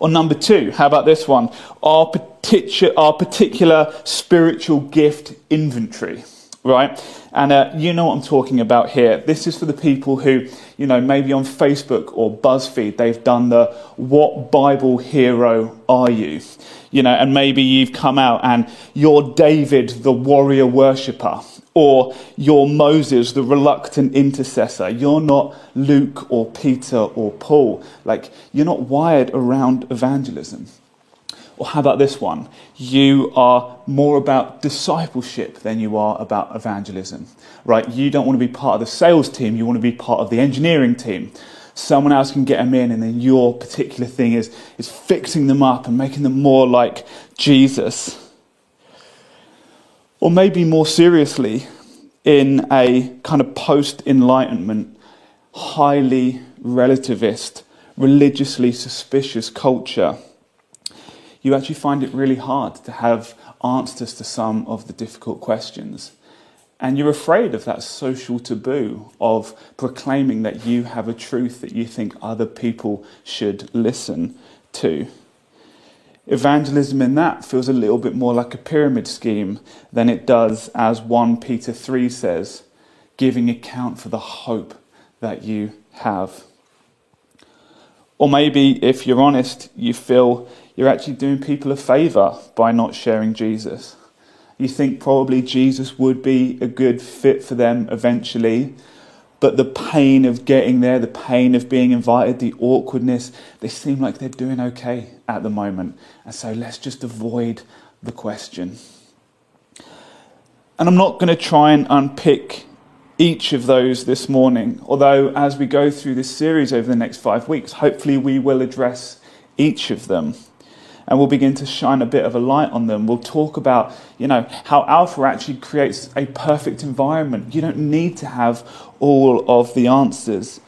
Or 0.00 0.08
number 0.08 0.34
two, 0.34 0.72
how 0.72 0.88
about 0.88 1.04
this 1.04 1.28
one? 1.28 1.50
Our, 1.80 2.06
particular, 2.06 2.92
our 2.98 3.12
particular 3.12 3.94
spiritual 4.04 4.80
gift 4.80 5.34
inventory 5.50 6.24
right? 6.64 7.02
And 7.32 7.50
uh, 7.50 7.72
you 7.74 7.92
know 7.92 8.06
what 8.06 8.14
I'm 8.14 8.22
talking 8.22 8.60
about 8.60 8.90
here. 8.90 9.18
This 9.18 9.46
is 9.46 9.58
for 9.58 9.64
the 9.64 9.72
people 9.72 10.18
who, 10.18 10.48
you 10.76 10.86
know, 10.86 11.00
maybe 11.00 11.32
on 11.32 11.44
Facebook 11.44 12.16
or 12.16 12.36
BuzzFeed, 12.36 12.96
they've 12.96 13.22
done 13.24 13.48
the 13.48 13.66
What 13.96 14.52
Bible 14.52 14.98
Hero 14.98 15.80
Are 15.88 16.10
You? 16.10 16.40
You 16.90 17.02
know, 17.02 17.14
and 17.14 17.34
maybe 17.34 17.62
you've 17.62 17.92
come 17.92 18.18
out 18.18 18.44
and 18.44 18.70
you're 18.94 19.34
David, 19.34 19.88
the 19.88 20.12
warrior 20.12 20.66
worshipper, 20.66 21.40
or 21.74 22.14
you're 22.36 22.68
Moses, 22.68 23.32
the 23.32 23.42
reluctant 23.42 24.14
intercessor. 24.14 24.90
You're 24.90 25.22
not 25.22 25.56
Luke 25.74 26.30
or 26.30 26.50
Peter 26.50 26.98
or 26.98 27.32
Paul. 27.32 27.82
Like, 28.04 28.30
you're 28.52 28.66
not 28.66 28.82
wired 28.82 29.30
around 29.32 29.90
evangelism. 29.90 30.66
Or 31.56 31.66
how 31.66 31.80
about 31.80 31.98
this 31.98 32.20
one? 32.20 32.48
You 32.76 33.32
are 33.36 33.78
more 33.86 34.16
about 34.16 34.62
discipleship 34.62 35.60
than 35.60 35.80
you 35.80 35.96
are 35.96 36.20
about 36.20 36.54
evangelism, 36.56 37.26
right? 37.64 37.88
You 37.88 38.10
don't 38.10 38.26
want 38.26 38.40
to 38.40 38.46
be 38.46 38.52
part 38.52 38.74
of 38.74 38.80
the 38.80 38.86
sales 38.86 39.28
team, 39.28 39.56
you 39.56 39.66
want 39.66 39.76
to 39.76 39.82
be 39.82 39.92
part 39.92 40.20
of 40.20 40.30
the 40.30 40.40
engineering 40.40 40.94
team. 40.94 41.32
Someone 41.74 42.12
else 42.12 42.32
can 42.32 42.44
get 42.44 42.58
them 42.58 42.74
in, 42.74 42.90
and 42.90 43.02
then 43.02 43.20
your 43.20 43.56
particular 43.56 44.06
thing 44.06 44.32
is, 44.32 44.54
is 44.76 44.90
fixing 44.90 45.46
them 45.46 45.62
up 45.62 45.86
and 45.86 45.96
making 45.96 46.22
them 46.22 46.42
more 46.42 46.66
like 46.66 47.06
Jesus. 47.38 48.18
Or 50.20 50.30
maybe 50.30 50.64
more 50.64 50.86
seriously, 50.86 51.66
in 52.24 52.66
a 52.70 53.16
kind 53.22 53.40
of 53.40 53.54
post 53.54 54.02
enlightenment, 54.06 54.96
highly 55.54 56.40
relativist, 56.62 57.62
religiously 57.96 58.72
suspicious 58.72 59.50
culture 59.50 60.18
you 61.42 61.54
actually 61.54 61.74
find 61.74 62.02
it 62.02 62.14
really 62.14 62.36
hard 62.36 62.76
to 62.76 62.92
have 62.92 63.34
answers 63.62 64.14
to 64.14 64.24
some 64.24 64.66
of 64.66 64.86
the 64.86 64.92
difficult 64.92 65.40
questions. 65.40 66.12
And 66.80 66.98
you're 66.98 67.10
afraid 67.10 67.54
of 67.54 67.64
that 67.64 67.82
social 67.82 68.40
taboo 68.40 69.12
of 69.20 69.54
proclaiming 69.76 70.42
that 70.42 70.64
you 70.66 70.84
have 70.84 71.06
a 71.06 71.14
truth 71.14 71.60
that 71.60 71.72
you 71.72 71.84
think 71.84 72.14
other 72.22 72.46
people 72.46 73.04
should 73.22 73.72
listen 73.74 74.36
to. 74.72 75.06
Evangelism 76.26 77.02
in 77.02 77.14
that 77.16 77.44
feels 77.44 77.68
a 77.68 77.72
little 77.72 77.98
bit 77.98 78.14
more 78.14 78.32
like 78.32 78.54
a 78.54 78.58
pyramid 78.58 79.08
scheme 79.08 79.58
than 79.92 80.08
it 80.08 80.26
does, 80.26 80.68
as 80.74 81.00
1 81.00 81.38
Peter 81.38 81.72
3 81.72 82.08
says, 82.08 82.62
giving 83.16 83.50
account 83.50 84.00
for 84.00 84.08
the 84.08 84.18
hope 84.18 84.74
that 85.20 85.42
you 85.42 85.72
have. 85.92 86.44
Or 88.18 88.28
maybe, 88.28 88.82
if 88.84 89.04
you're 89.04 89.20
honest, 89.20 89.68
you 89.76 89.92
feel 89.92 90.48
you're 90.74 90.88
actually 90.88 91.14
doing 91.14 91.40
people 91.40 91.70
a 91.72 91.76
favour 91.76 92.38
by 92.54 92.72
not 92.72 92.94
sharing 92.94 93.34
Jesus. 93.34 93.96
You 94.58 94.68
think 94.68 95.00
probably 95.00 95.42
Jesus 95.42 95.98
would 95.98 96.22
be 96.22 96.58
a 96.60 96.66
good 96.66 97.02
fit 97.02 97.42
for 97.42 97.54
them 97.54 97.88
eventually, 97.90 98.74
but 99.40 99.56
the 99.56 99.64
pain 99.64 100.24
of 100.24 100.44
getting 100.44 100.80
there, 100.80 100.98
the 100.98 101.08
pain 101.08 101.54
of 101.54 101.68
being 101.68 101.90
invited, 101.90 102.38
the 102.38 102.54
awkwardness, 102.58 103.32
they 103.60 103.68
seem 103.68 104.00
like 104.00 104.18
they're 104.18 104.28
doing 104.28 104.60
okay 104.60 105.08
at 105.28 105.42
the 105.42 105.50
moment. 105.50 105.98
And 106.24 106.34
so 106.34 106.52
let's 106.52 106.78
just 106.78 107.02
avoid 107.02 107.62
the 108.02 108.12
question. 108.12 108.78
And 110.78 110.88
I'm 110.88 110.96
not 110.96 111.18
going 111.18 111.28
to 111.28 111.36
try 111.36 111.72
and 111.72 111.86
unpick 111.90 112.66
each 113.18 113.52
of 113.52 113.66
those 113.66 114.04
this 114.04 114.28
morning, 114.28 114.80
although 114.86 115.28
as 115.30 115.56
we 115.56 115.66
go 115.66 115.90
through 115.90 116.14
this 116.14 116.34
series 116.34 116.72
over 116.72 116.88
the 116.88 116.96
next 116.96 117.18
five 117.18 117.48
weeks, 117.48 117.72
hopefully 117.72 118.16
we 118.16 118.38
will 118.38 118.62
address 118.62 119.20
each 119.58 119.90
of 119.90 120.06
them 120.06 120.34
and 121.06 121.18
we'll 121.18 121.28
begin 121.28 121.54
to 121.54 121.66
shine 121.66 122.02
a 122.02 122.06
bit 122.06 122.24
of 122.24 122.34
a 122.34 122.38
light 122.38 122.70
on 122.70 122.86
them. 122.86 123.06
We'll 123.06 123.18
talk 123.18 123.56
about, 123.56 123.92
you 124.18 124.28
know, 124.28 124.46
how 124.64 124.84
Alpha 124.86 125.22
actually 125.22 125.58
creates 125.58 126.10
a 126.16 126.26
perfect 126.26 126.82
environment. 126.82 127.54
You 127.54 127.60
don't 127.60 127.76
need 127.76 128.16
to 128.18 128.26
have 128.26 128.66
all 129.00 129.44
of 129.48 129.74
the 129.74 129.88
answers. 129.88 130.60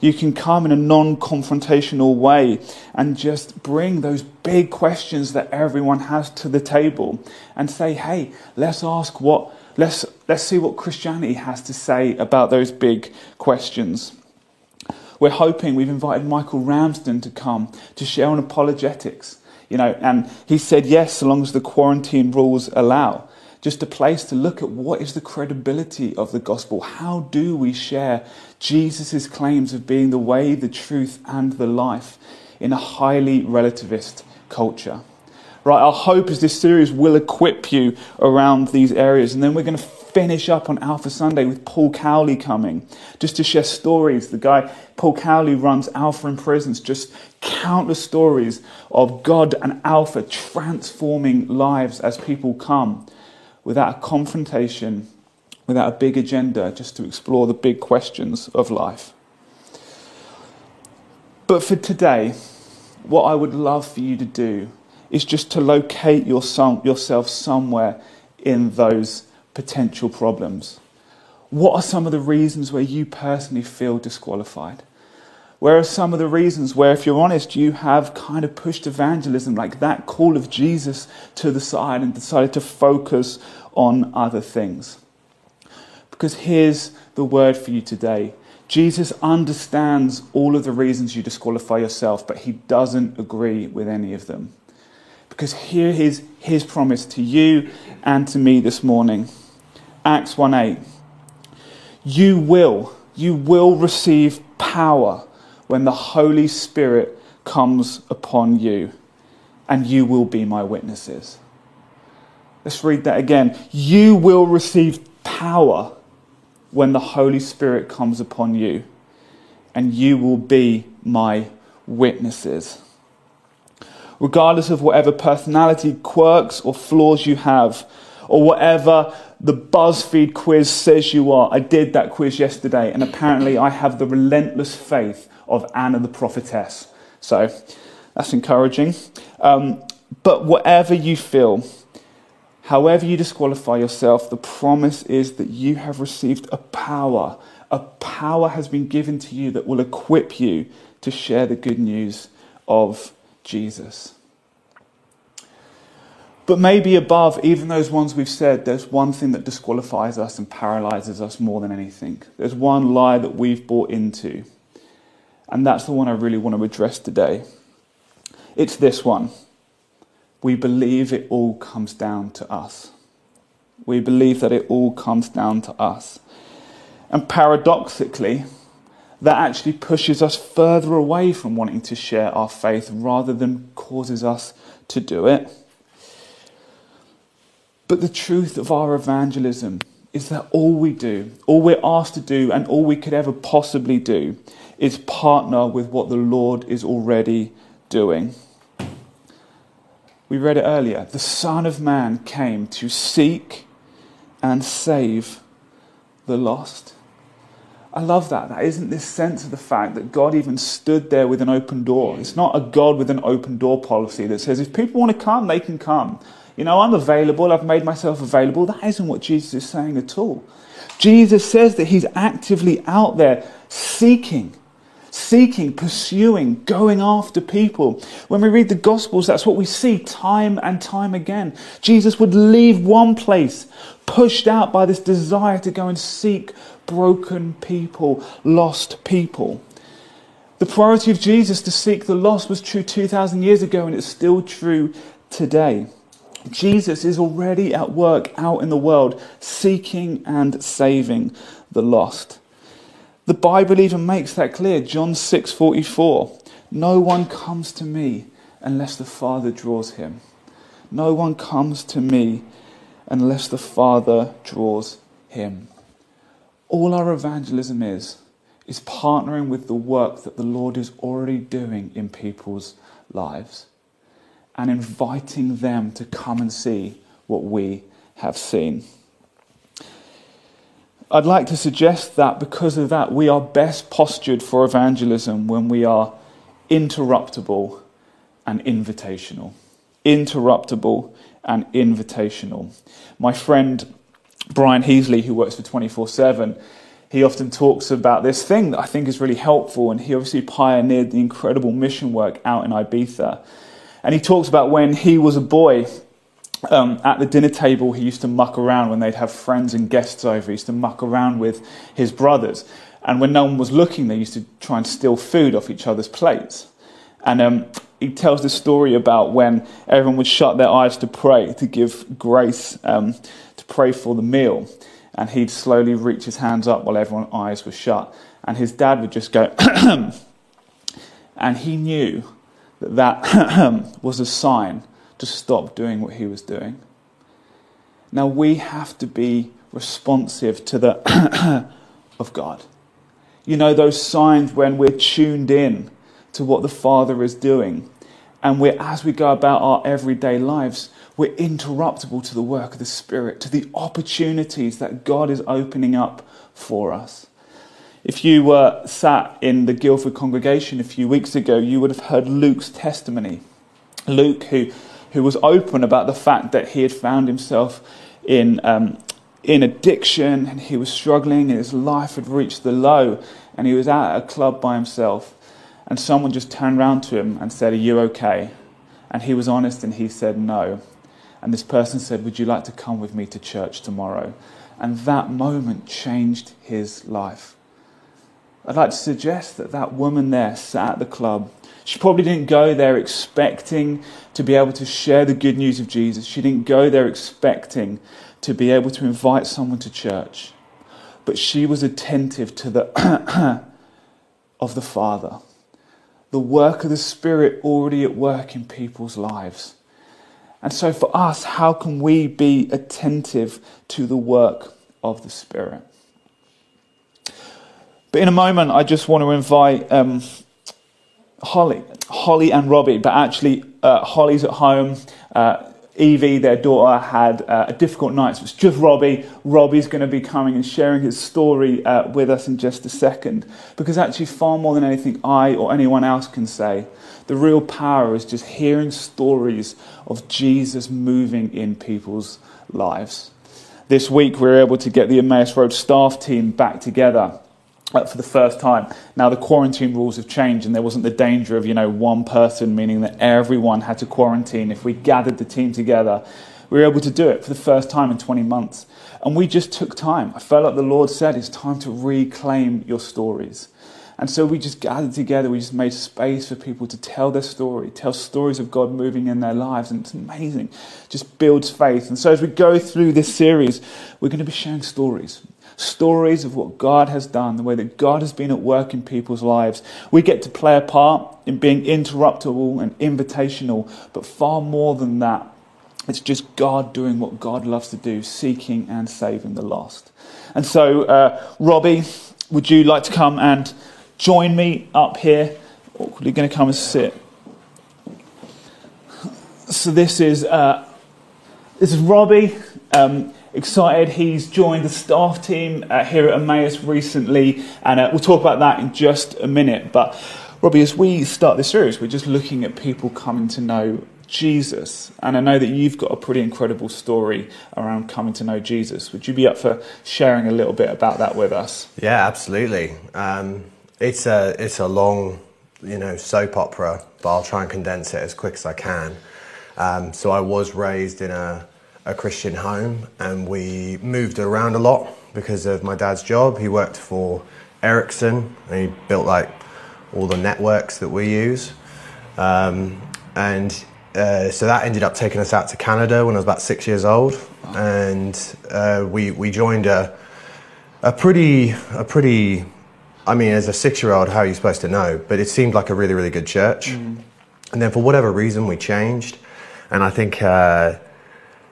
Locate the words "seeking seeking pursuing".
223.68-226.62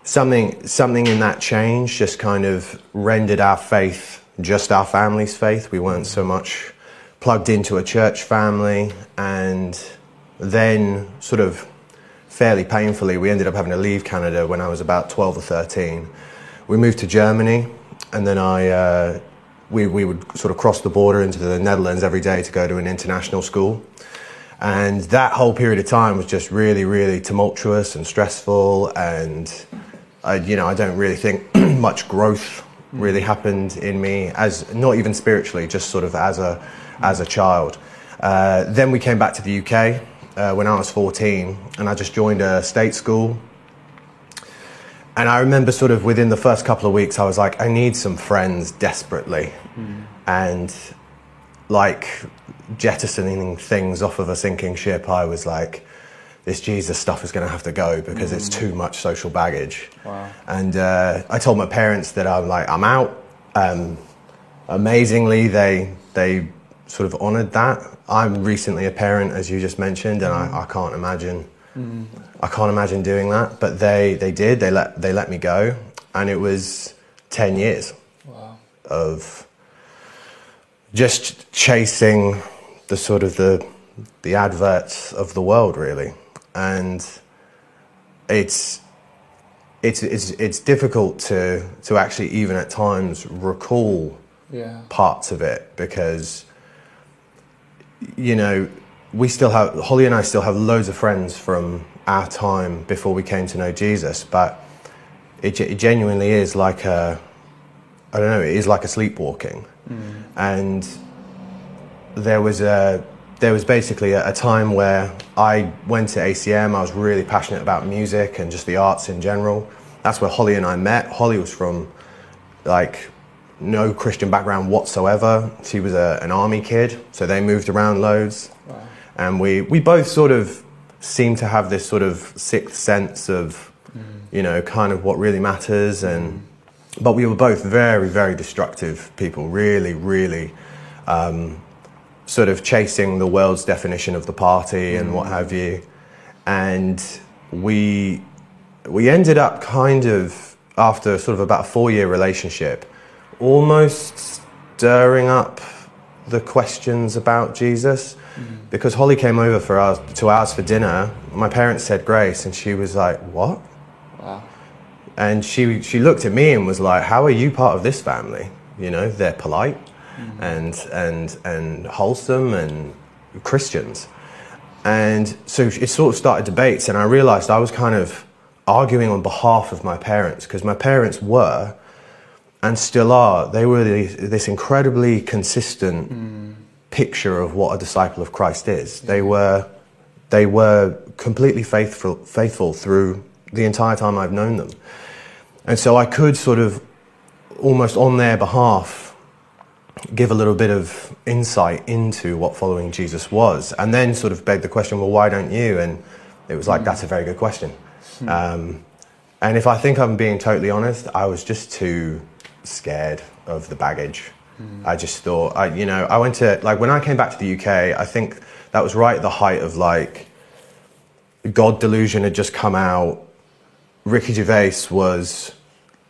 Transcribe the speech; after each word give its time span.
something 0.05 0.67
something 0.67 1.07
in 1.07 1.21
that 1.21 1.41
change 1.41 1.97
just 1.97 2.19
kind 2.19 2.45
of 2.45 2.83
rendered 2.93 3.41
our 3.41 3.57
faith 3.57 4.23
just 4.41 4.73
our 4.73 4.87
family's 4.87 5.37
faith. 5.37 5.71
We 5.71 5.79
weren't 5.79 6.07
so 6.07 6.25
much 6.25 6.73
plugged 7.21 7.49
into 7.49 7.77
a 7.77 7.83
church 7.83 8.23
family, 8.23 8.93
and 9.17 9.79
then 10.39 11.09
sort 11.21 11.41
of 11.41 11.67
fairly 12.29 12.65
painfully, 12.65 13.19
we 13.19 13.31
ended 13.31 13.47
up 13.47 13.55
having 13.55 13.71
to 13.71 13.77
leave 13.77 14.05
Canada 14.05 14.47
when 14.47 14.61
I 14.61 14.69
was 14.69 14.81
about 14.81 15.11
12 15.11 15.39
or 15.39 15.43
13. 15.43 16.09
We 16.67 16.77
moved 16.77 16.99
to 16.99 17.07
Germany, 17.07 17.69
and 18.13 18.27
then 18.27 18.39
I. 18.39 18.69
Uh, 18.69 19.21
we, 19.71 19.87
we 19.87 20.05
would 20.05 20.37
sort 20.37 20.51
of 20.51 20.59
cross 20.59 20.83
the 20.83 20.91
border 20.91 21.23
into 21.23 21.39
the 21.39 21.59
Netherlands 21.59 22.03
every 22.03 22.21
day 22.21 22.43
to 22.43 22.53
go 22.53 22.69
to 22.69 22.77
an 22.77 22.87
international 22.87 23.41
school. 23.41 23.83
And 24.61 25.01
that 25.05 25.33
whole 25.33 25.55
period 25.55 25.79
of 25.79 25.87
time 25.87 26.19
was 26.19 26.27
just 26.27 26.51
really, 26.51 26.85
really 26.85 27.23
tumultuous 27.23 27.97
and 27.97 28.07
stressful. 28.07 28.93
And 28.95 29.51
I, 30.25 30.37
you 30.37 30.57
know, 30.57 30.67
I 30.67 30.75
don't 30.75 30.97
really 30.97 31.17
think 31.17 31.55
much 31.55 32.09
growth 32.09 32.65
really 32.93 33.21
happened 33.21 33.77
in 33.79 34.01
me 34.01 34.29
as 34.29 34.73
not 34.75 34.97
even 34.97 35.15
spiritually, 35.15 35.67
just 35.67 35.91
sort 35.91 36.05
of 36.05 36.15
as 36.15 36.39
a 36.39 36.63
as 37.01 37.21
a 37.21 37.27
child. 37.27 37.79
Uh, 38.21 38.65
then 38.65 38.91
we 38.91 38.99
came 38.99 39.19
back 39.19 39.35
to 39.35 39.43
the 39.43 39.59
UK 39.61 40.03
uh, 40.37 40.55
when 40.55 40.67
I 40.67 40.77
was 40.77 40.91
14, 40.91 41.57
and 41.79 41.89
I 41.89 41.95
just 41.95 42.15
joined 42.15 42.41
a 42.41 42.63
state 42.63 42.95
school. 42.95 43.37
And 45.17 45.29
I 45.29 45.41
remember 45.41 45.73
sort 45.73 45.91
of 45.91 46.05
within 46.05 46.29
the 46.29 46.37
first 46.37 46.65
couple 46.65 46.87
of 46.87 46.95
weeks, 46.95 47.19
I 47.19 47.25
was 47.25 47.37
like, 47.37 47.61
I 47.61 47.69
need 47.69 47.97
some 47.97 48.17
friends 48.17 48.71
desperately. 48.71 49.53
Mm. 49.77 50.07
And 50.27 50.75
like 51.69 52.25
jettisoning 52.79 53.57
things 53.57 54.03
off 54.03 54.19
of 54.19 54.29
a 54.29 54.37
sinking 54.37 54.77
ship, 54.77 55.09
I 55.09 55.25
was 55.25 55.45
like, 55.45 55.85
this 56.45 56.61
Jesus 56.61 56.99
stuff 56.99 57.23
is 57.23 57.31
going 57.31 57.47
to 57.47 57.51
have 57.51 57.63
to 57.65 57.73
go 57.73 58.01
because 58.01 58.33
mm. 58.33 58.37
it's 58.37 58.49
too 58.49 58.75
much 58.75 58.99
social 58.99 59.31
baggage. 59.31 59.89
Wow. 60.05 60.31
And 60.47 60.77
uh, 60.77 61.23
I 61.31 61.39
told 61.39 61.59
my 61.59 61.67
parents 61.67 62.13
that 62.13 62.27
I'm 62.27 62.49
like, 62.49 62.69
I'm 62.69 62.85
out. 62.85 63.23
Um, 63.55 63.97
amazingly, 64.69 65.49
they 65.49 65.95
they 66.15 66.49
sort 66.87 67.07
of 67.07 67.21
honoured 67.21 67.53
that. 67.53 67.99
I'm 68.09 68.43
recently 68.43 68.87
a 68.87 68.91
parent, 68.91 69.33
as 69.33 69.51
you 69.51 69.61
just 69.61 69.79
mentioned, 69.79 70.23
and 70.23 70.33
mm. 70.33 70.53
I, 70.53 70.63
I, 70.63 70.67
can't 70.67 70.95
imagine. 70.95 71.49
Mm. 71.77 72.07
I 72.41 72.49
can't 72.49 72.71
imagine 72.71 73.03
doing 73.03 73.31
that, 73.31 73.61
but 73.61 73.79
they, 73.79 74.15
they 74.15 74.33
did. 74.33 74.59
They 74.59 74.71
let 74.71 75.01
they 75.01 75.13
let 75.13 75.31
me 75.31 75.39
go, 75.39 75.77
and 76.15 76.29
it 76.29 76.41
was 76.41 76.95
ten 77.31 77.57
years 77.57 77.95
wow. 78.27 78.59
of 78.87 79.47
just 80.93 81.51
chasing 81.53 82.43
the 82.89 82.97
sort 82.97 83.23
of 83.23 83.37
the 83.37 83.65
the 84.23 84.35
adverts 84.35 85.13
of 85.13 85.35
the 85.35 85.43
world, 85.43 85.77
really 85.77 86.15
and 86.55 87.07
it's 88.29 88.81
it's 89.83 90.03
it's 90.03 90.31
it's 90.33 90.59
difficult 90.61 91.19
to 91.19 91.69
to 91.83 91.97
actually 91.97 92.29
even 92.29 92.57
at 92.57 92.71
times 92.71 93.27
recall 93.27 94.17
yeah. 94.51 94.81
parts 94.89 95.33
of 95.33 95.43
it 95.43 95.73
because 95.77 96.45
you 98.17 98.37
know 98.37 98.69
we 99.13 99.29
still 99.29 99.51
have 99.51 99.79
Holly 99.81 100.07
and 100.07 100.15
I 100.15 100.23
still 100.23 100.41
have 100.41 100.57
loads 100.57 100.89
of 100.89 100.97
friends 100.97 101.37
from 101.37 101.85
our 102.07 102.27
time 102.29 102.85
before 102.85 103.15
we 103.15 103.23
came 103.23 103.47
to 103.49 103.59
know 103.59 103.71
Jesus, 103.71 104.25
but 104.25 104.65
it, 105.43 105.61
it 105.61 105.79
genuinely 105.79 106.31
is 106.31 106.57
like 106.57 106.85
a 106.85 107.21
I 108.13 108.19
don't 108.19 108.31
know 108.31 108.41
it 108.41 108.57
is 108.57 108.67
like 108.67 108.85
a 108.85 108.89
sleepwalking, 108.89 109.67
mm. 109.89 110.23
and 110.37 110.87
there 112.15 112.41
was 112.41 112.61
a 112.61 113.05
there 113.43 113.53
was 113.53 113.65
basically 113.65 114.13
a, 114.13 114.29
a, 114.29 114.33
time 114.33 114.73
where 114.73 115.13
I 115.37 115.73
went 115.89 116.11
to 116.11 116.21
ACM. 116.21 116.77
I 116.77 116.81
was 116.81 116.93
really 116.93 117.25
passionate 117.25 117.61
about 117.61 117.85
music 117.85 118.39
and 118.39 118.53
just 118.53 118.67
the 118.67 118.77
arts 118.77 119.09
in 119.09 119.21
general. 119.21 119.69
That's 120.05 120.21
where 120.21 120.31
Holly 120.31 120.55
and 120.55 120.65
I 120.65 120.77
met. 120.77 121.11
Holly 121.11 121.39
was 121.39 121.53
from 121.53 121.91
like 122.65 123.11
no 123.59 123.93
Christian 123.93 124.31
background 124.31 124.71
whatsoever. 124.71 125.51
She 125.65 125.81
was 125.81 125.93
a, 125.93 126.21
an 126.23 126.31
army 126.31 126.61
kid, 126.61 127.05
so 127.11 127.27
they 127.27 127.41
moved 127.41 127.69
around 127.69 128.01
loads. 128.01 128.53
Wow. 128.69 128.89
And 129.17 129.41
we, 129.41 129.63
we 129.63 129.81
both 129.81 130.07
sort 130.07 130.31
of 130.31 130.65
seemed 131.01 131.39
to 131.39 131.49
have 131.49 131.69
this 131.69 131.85
sort 131.85 132.03
of 132.03 132.33
sixth 132.37 132.77
sense 132.77 133.29
of, 133.29 133.73
mm. 133.93 134.05
you 134.31 134.45
know, 134.45 134.63
kind 134.63 134.93
of 134.93 135.03
what 135.03 135.19
really 135.19 135.41
matters. 135.41 136.05
And, 136.05 136.33
mm. 136.33 137.03
But 137.03 137.15
we 137.15 137.27
were 137.27 137.35
both 137.35 137.65
very, 137.65 138.09
very 138.09 138.37
destructive 138.37 139.11
people, 139.17 139.49
really, 139.49 139.95
really. 139.95 140.53
Um, 141.09 141.62
sort 142.33 142.49
of 142.49 142.65
chasing 142.65 143.19
the 143.19 143.27
world's 143.27 143.63
definition 143.63 144.15
of 144.15 144.25
the 144.25 144.33
party 144.33 144.97
and 144.97 145.15
what 145.15 145.27
mm. 145.27 145.31
have 145.31 145.53
you. 145.53 145.83
And 146.47 146.99
we 147.53 148.23
we 148.89 149.11
ended 149.11 149.37
up 149.37 149.61
kind 149.61 150.07
of 150.07 150.57
after 150.79 151.19
sort 151.19 151.35
of 151.35 151.41
about 151.41 151.61
a 151.61 151.69
four 151.69 151.91
year 151.91 152.09
relationship, 152.09 152.91
almost 153.39 154.41
stirring 154.77 155.29
up 155.29 155.61
the 156.27 156.41
questions 156.41 157.17
about 157.17 157.55
Jesus. 157.55 158.15
Mm-hmm. 158.15 158.57
Because 158.71 158.95
Holly 158.95 159.17
came 159.17 159.39
over 159.39 159.61
for 159.61 159.79
us 159.79 160.01
to 160.15 160.31
ours 160.31 160.55
for 160.55 160.63
dinner. 160.63 161.15
My 161.33 161.51
parents 161.51 161.85
said 161.85 162.07
grace, 162.07 162.47
and 162.47 162.55
she 162.55 162.73
was 162.73 162.97
like, 162.97 163.21
"What?" 163.37 163.61
Wow. 164.19 164.43
And 165.19 165.45
she 165.45 165.83
she 165.83 165.99
looked 165.99 166.25
at 166.25 166.33
me 166.33 166.55
and 166.55 166.67
was 166.67 166.81
like, 166.81 167.03
"How 167.03 167.27
are 167.27 167.37
you 167.43 167.51
part 167.51 167.77
of 167.77 167.83
this 167.83 168.01
family? 168.01 168.49
You 168.79 168.91
know, 168.91 169.11
they're 169.11 169.35
polite 169.35 169.77
mm-hmm. 170.17 170.43
and 170.43 170.75
and 170.93 171.37
and 171.45 171.87
wholesome 171.87 172.55
and 172.55 172.95
Christians. 173.43 174.09
And 174.85 175.37
so 175.47 175.65
it 175.65 175.89
sort 175.89 176.15
of 176.15 176.19
started 176.19 176.45
debates, 176.45 176.89
and 176.89 176.99
I 176.99 177.05
realized 177.05 177.51
I 177.51 177.59
was 177.59 177.71
kind 177.71 177.95
of 177.95 178.27
arguing 178.67 179.11
on 179.11 179.23
behalf 179.23 179.73
of 179.73 179.85
my 179.85 179.97
parents 179.97 180.47
because 180.47 180.65
my 180.65 180.75
parents 180.75 181.21
were 181.21 181.75
and 182.63 182.79
still 182.79 183.13
are. 183.13 183.51
They 183.51 183.67
were 183.67 183.85
this 183.85 184.49
incredibly 184.49 185.21
consistent 185.21 186.13
mm. 186.13 186.55
picture 186.91 187.41
of 187.41 187.55
what 187.55 187.75
a 187.75 187.79
disciple 187.79 188.23
of 188.23 188.33
Christ 188.33 188.69
is. 188.69 189.01
They 189.01 189.23
were 189.23 189.69
they 190.31 190.47
were 190.47 190.99
completely 191.17 191.63
faithful 191.63 192.17
faithful 192.17 192.73
through 192.73 193.23
the 193.53 193.65
entire 193.65 193.97
time 193.97 194.17
I've 194.17 194.33
known 194.33 194.57
them. 194.57 194.71
And 195.65 195.79
so 195.79 195.97
I 195.97 196.07
could 196.07 196.37
sort 196.37 196.59
of 196.59 196.83
almost 197.61 197.97
on 197.97 198.17
their 198.17 198.37
behalf 198.37 199.12
give 200.15 200.31
a 200.31 200.35
little 200.35 200.55
bit 200.55 200.71
of 200.71 201.15
insight 201.27 201.89
into 201.89 202.37
what 202.37 202.57
following 202.57 202.93
Jesus 202.93 203.31
was, 203.31 203.73
and 203.75 203.93
then 203.93 204.15
sort 204.15 204.33
of 204.33 204.45
beg 204.45 204.63
the 204.63 204.69
question, 204.69 204.99
well, 204.99 205.11
why 205.11 205.29
don't 205.29 205.51
you? 205.51 205.79
And 205.79 206.03
it 206.49 206.57
was 206.57 206.69
like, 206.69 206.83
mm. 206.83 206.85
that's 206.85 207.03
a 207.03 207.07
very 207.07 207.25
good 207.25 207.37
question. 207.37 207.73
Mm. 208.19 208.29
Um, 208.29 208.85
and 209.41 209.57
if 209.57 209.67
I 209.67 209.77
think 209.77 209.99
I'm 209.99 210.17
being 210.17 210.39
totally 210.39 210.71
honest, 210.71 211.09
I 211.15 211.27
was 211.27 211.45
just 211.45 211.73
too 211.73 212.21
scared 212.65 213.23
of 213.47 213.69
the 213.69 213.77
baggage. 213.77 214.31
Mm. 214.61 214.87
I 214.87 214.97
just 214.97 215.23
thought, 215.23 215.57
I, 215.57 215.75
you 215.75 215.87
know, 215.87 216.05
I 216.05 216.19
went 216.19 216.37
to, 216.37 216.61
like, 216.63 216.79
when 216.79 216.91
I 216.91 217.01
came 217.01 217.17
back 217.17 217.33
to 217.33 217.39
the 217.39 217.55
UK, 217.55 217.67
I 217.99 218.05
think 218.05 218.41
that 218.71 218.83
was 218.83 218.95
right 218.95 219.17
at 219.17 219.23
the 219.23 219.31
height 219.31 219.63
of 219.63 219.77
like, 219.77 220.27
God 221.53 221.81
delusion 221.81 222.23
had 222.23 222.35
just 222.35 222.53
come 222.53 222.75
out. 222.75 223.27
Ricky 224.05 224.33
Gervais 224.33 224.89
was 224.91 225.55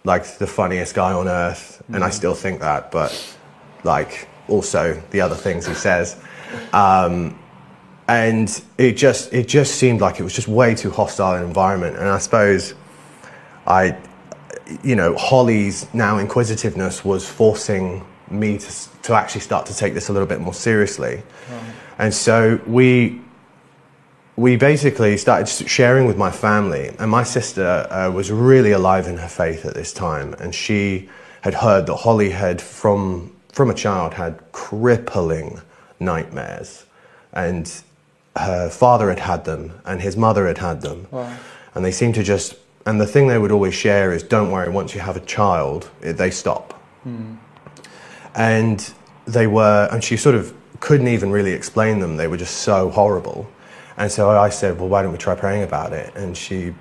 like 0.04 0.24
the 0.38 0.46
funniest 0.46 0.94
guy 0.94 1.12
on 1.12 1.28
earth, 1.28 1.82
and 1.88 2.02
I 2.02 2.08
hmm. 2.08 2.12
still 2.12 2.34
think 2.34 2.60
that, 2.60 2.90
but 2.90 3.36
like 3.84 4.28
also 4.48 5.00
the 5.10 5.20
other 5.20 5.34
things 5.34 5.66
he 5.66 5.74
says. 5.74 6.20
Um, 6.72 7.38
and 8.08 8.62
it 8.78 8.92
just 8.92 9.32
it 9.32 9.48
just 9.48 9.76
seemed 9.76 10.00
like 10.00 10.20
it 10.20 10.22
was 10.22 10.34
just 10.34 10.48
way 10.48 10.74
too 10.74 10.90
hostile 10.90 11.34
an 11.34 11.44
environment. 11.44 11.96
And 11.96 12.08
I 12.08 12.18
suppose 12.18 12.74
I, 13.66 13.96
you 14.82 14.96
know, 14.96 15.16
Holly's 15.16 15.92
now 15.94 16.18
inquisitiveness 16.18 17.04
was 17.04 17.28
forcing 17.28 18.04
me 18.30 18.58
to 18.58 19.02
to 19.02 19.14
actually 19.14 19.40
start 19.40 19.66
to 19.66 19.76
take 19.76 19.94
this 19.94 20.08
a 20.08 20.12
little 20.12 20.28
bit 20.28 20.40
more 20.40 20.54
seriously. 20.54 21.22
Right. 21.50 21.74
And 21.98 22.14
so 22.14 22.60
we 22.66 23.20
we 24.36 24.56
basically 24.56 25.16
started 25.18 25.46
sharing 25.46 26.06
with 26.06 26.16
my 26.16 26.30
family, 26.30 26.90
and 26.98 27.10
my 27.10 27.22
sister 27.22 27.86
uh, 27.90 28.10
was 28.10 28.30
really 28.30 28.72
alive 28.72 29.06
in 29.06 29.18
her 29.18 29.28
faith 29.28 29.64
at 29.66 29.74
this 29.74 29.92
time, 29.92 30.34
and 30.34 30.54
she 30.54 31.08
had 31.42 31.54
heard 31.54 31.86
that 31.86 31.96
Holly 31.96 32.30
had 32.30 32.60
from 32.60 33.31
from 33.52 33.70
a 33.70 33.74
child 33.74 34.14
had 34.14 34.40
crippling 34.52 35.60
nightmares, 36.00 36.84
and 37.32 37.82
her 38.36 38.68
father 38.70 39.08
had 39.10 39.20
had 39.20 39.44
them, 39.44 39.72
and 39.84 40.00
his 40.00 40.16
mother 40.16 40.46
had 40.46 40.58
had 40.58 40.80
them, 40.80 41.06
Wow. 41.10 41.30
and 41.74 41.84
they 41.84 41.92
seemed 41.92 42.14
to 42.16 42.22
just. 42.22 42.56
And 42.84 43.00
the 43.00 43.06
thing 43.06 43.28
they 43.28 43.38
would 43.38 43.52
always 43.52 43.74
share 43.74 44.12
is, 44.12 44.24
"Don't 44.24 44.50
worry, 44.50 44.68
once 44.68 44.92
you 44.94 45.00
have 45.00 45.16
a 45.16 45.20
child, 45.20 45.88
it, 46.00 46.14
they 46.16 46.30
stop." 46.30 46.74
Hmm. 47.04 47.34
and 48.34 48.92
they 49.26 49.46
were 49.46 49.88
and 49.92 50.02
she 50.02 50.16
sort 50.16 50.34
of 50.34 50.54
couldn't 50.80 51.08
even 51.08 51.30
really 51.30 51.52
explain 51.52 51.98
them. 52.00 52.16
They 52.16 52.26
were 52.28 52.36
just 52.38 52.58
so 52.58 52.90
horrible. 52.90 53.46
And 53.96 54.10
so 54.10 54.30
i 54.30 54.48
said 54.48 54.78
well 54.78 54.88
why 54.88 55.02
don't 55.02 55.12
we 55.12 55.18
try 55.18 55.34
praying 55.34 55.62
about 55.64 55.92
it? 55.92 56.14
And 56.16 56.36
she 56.36 56.74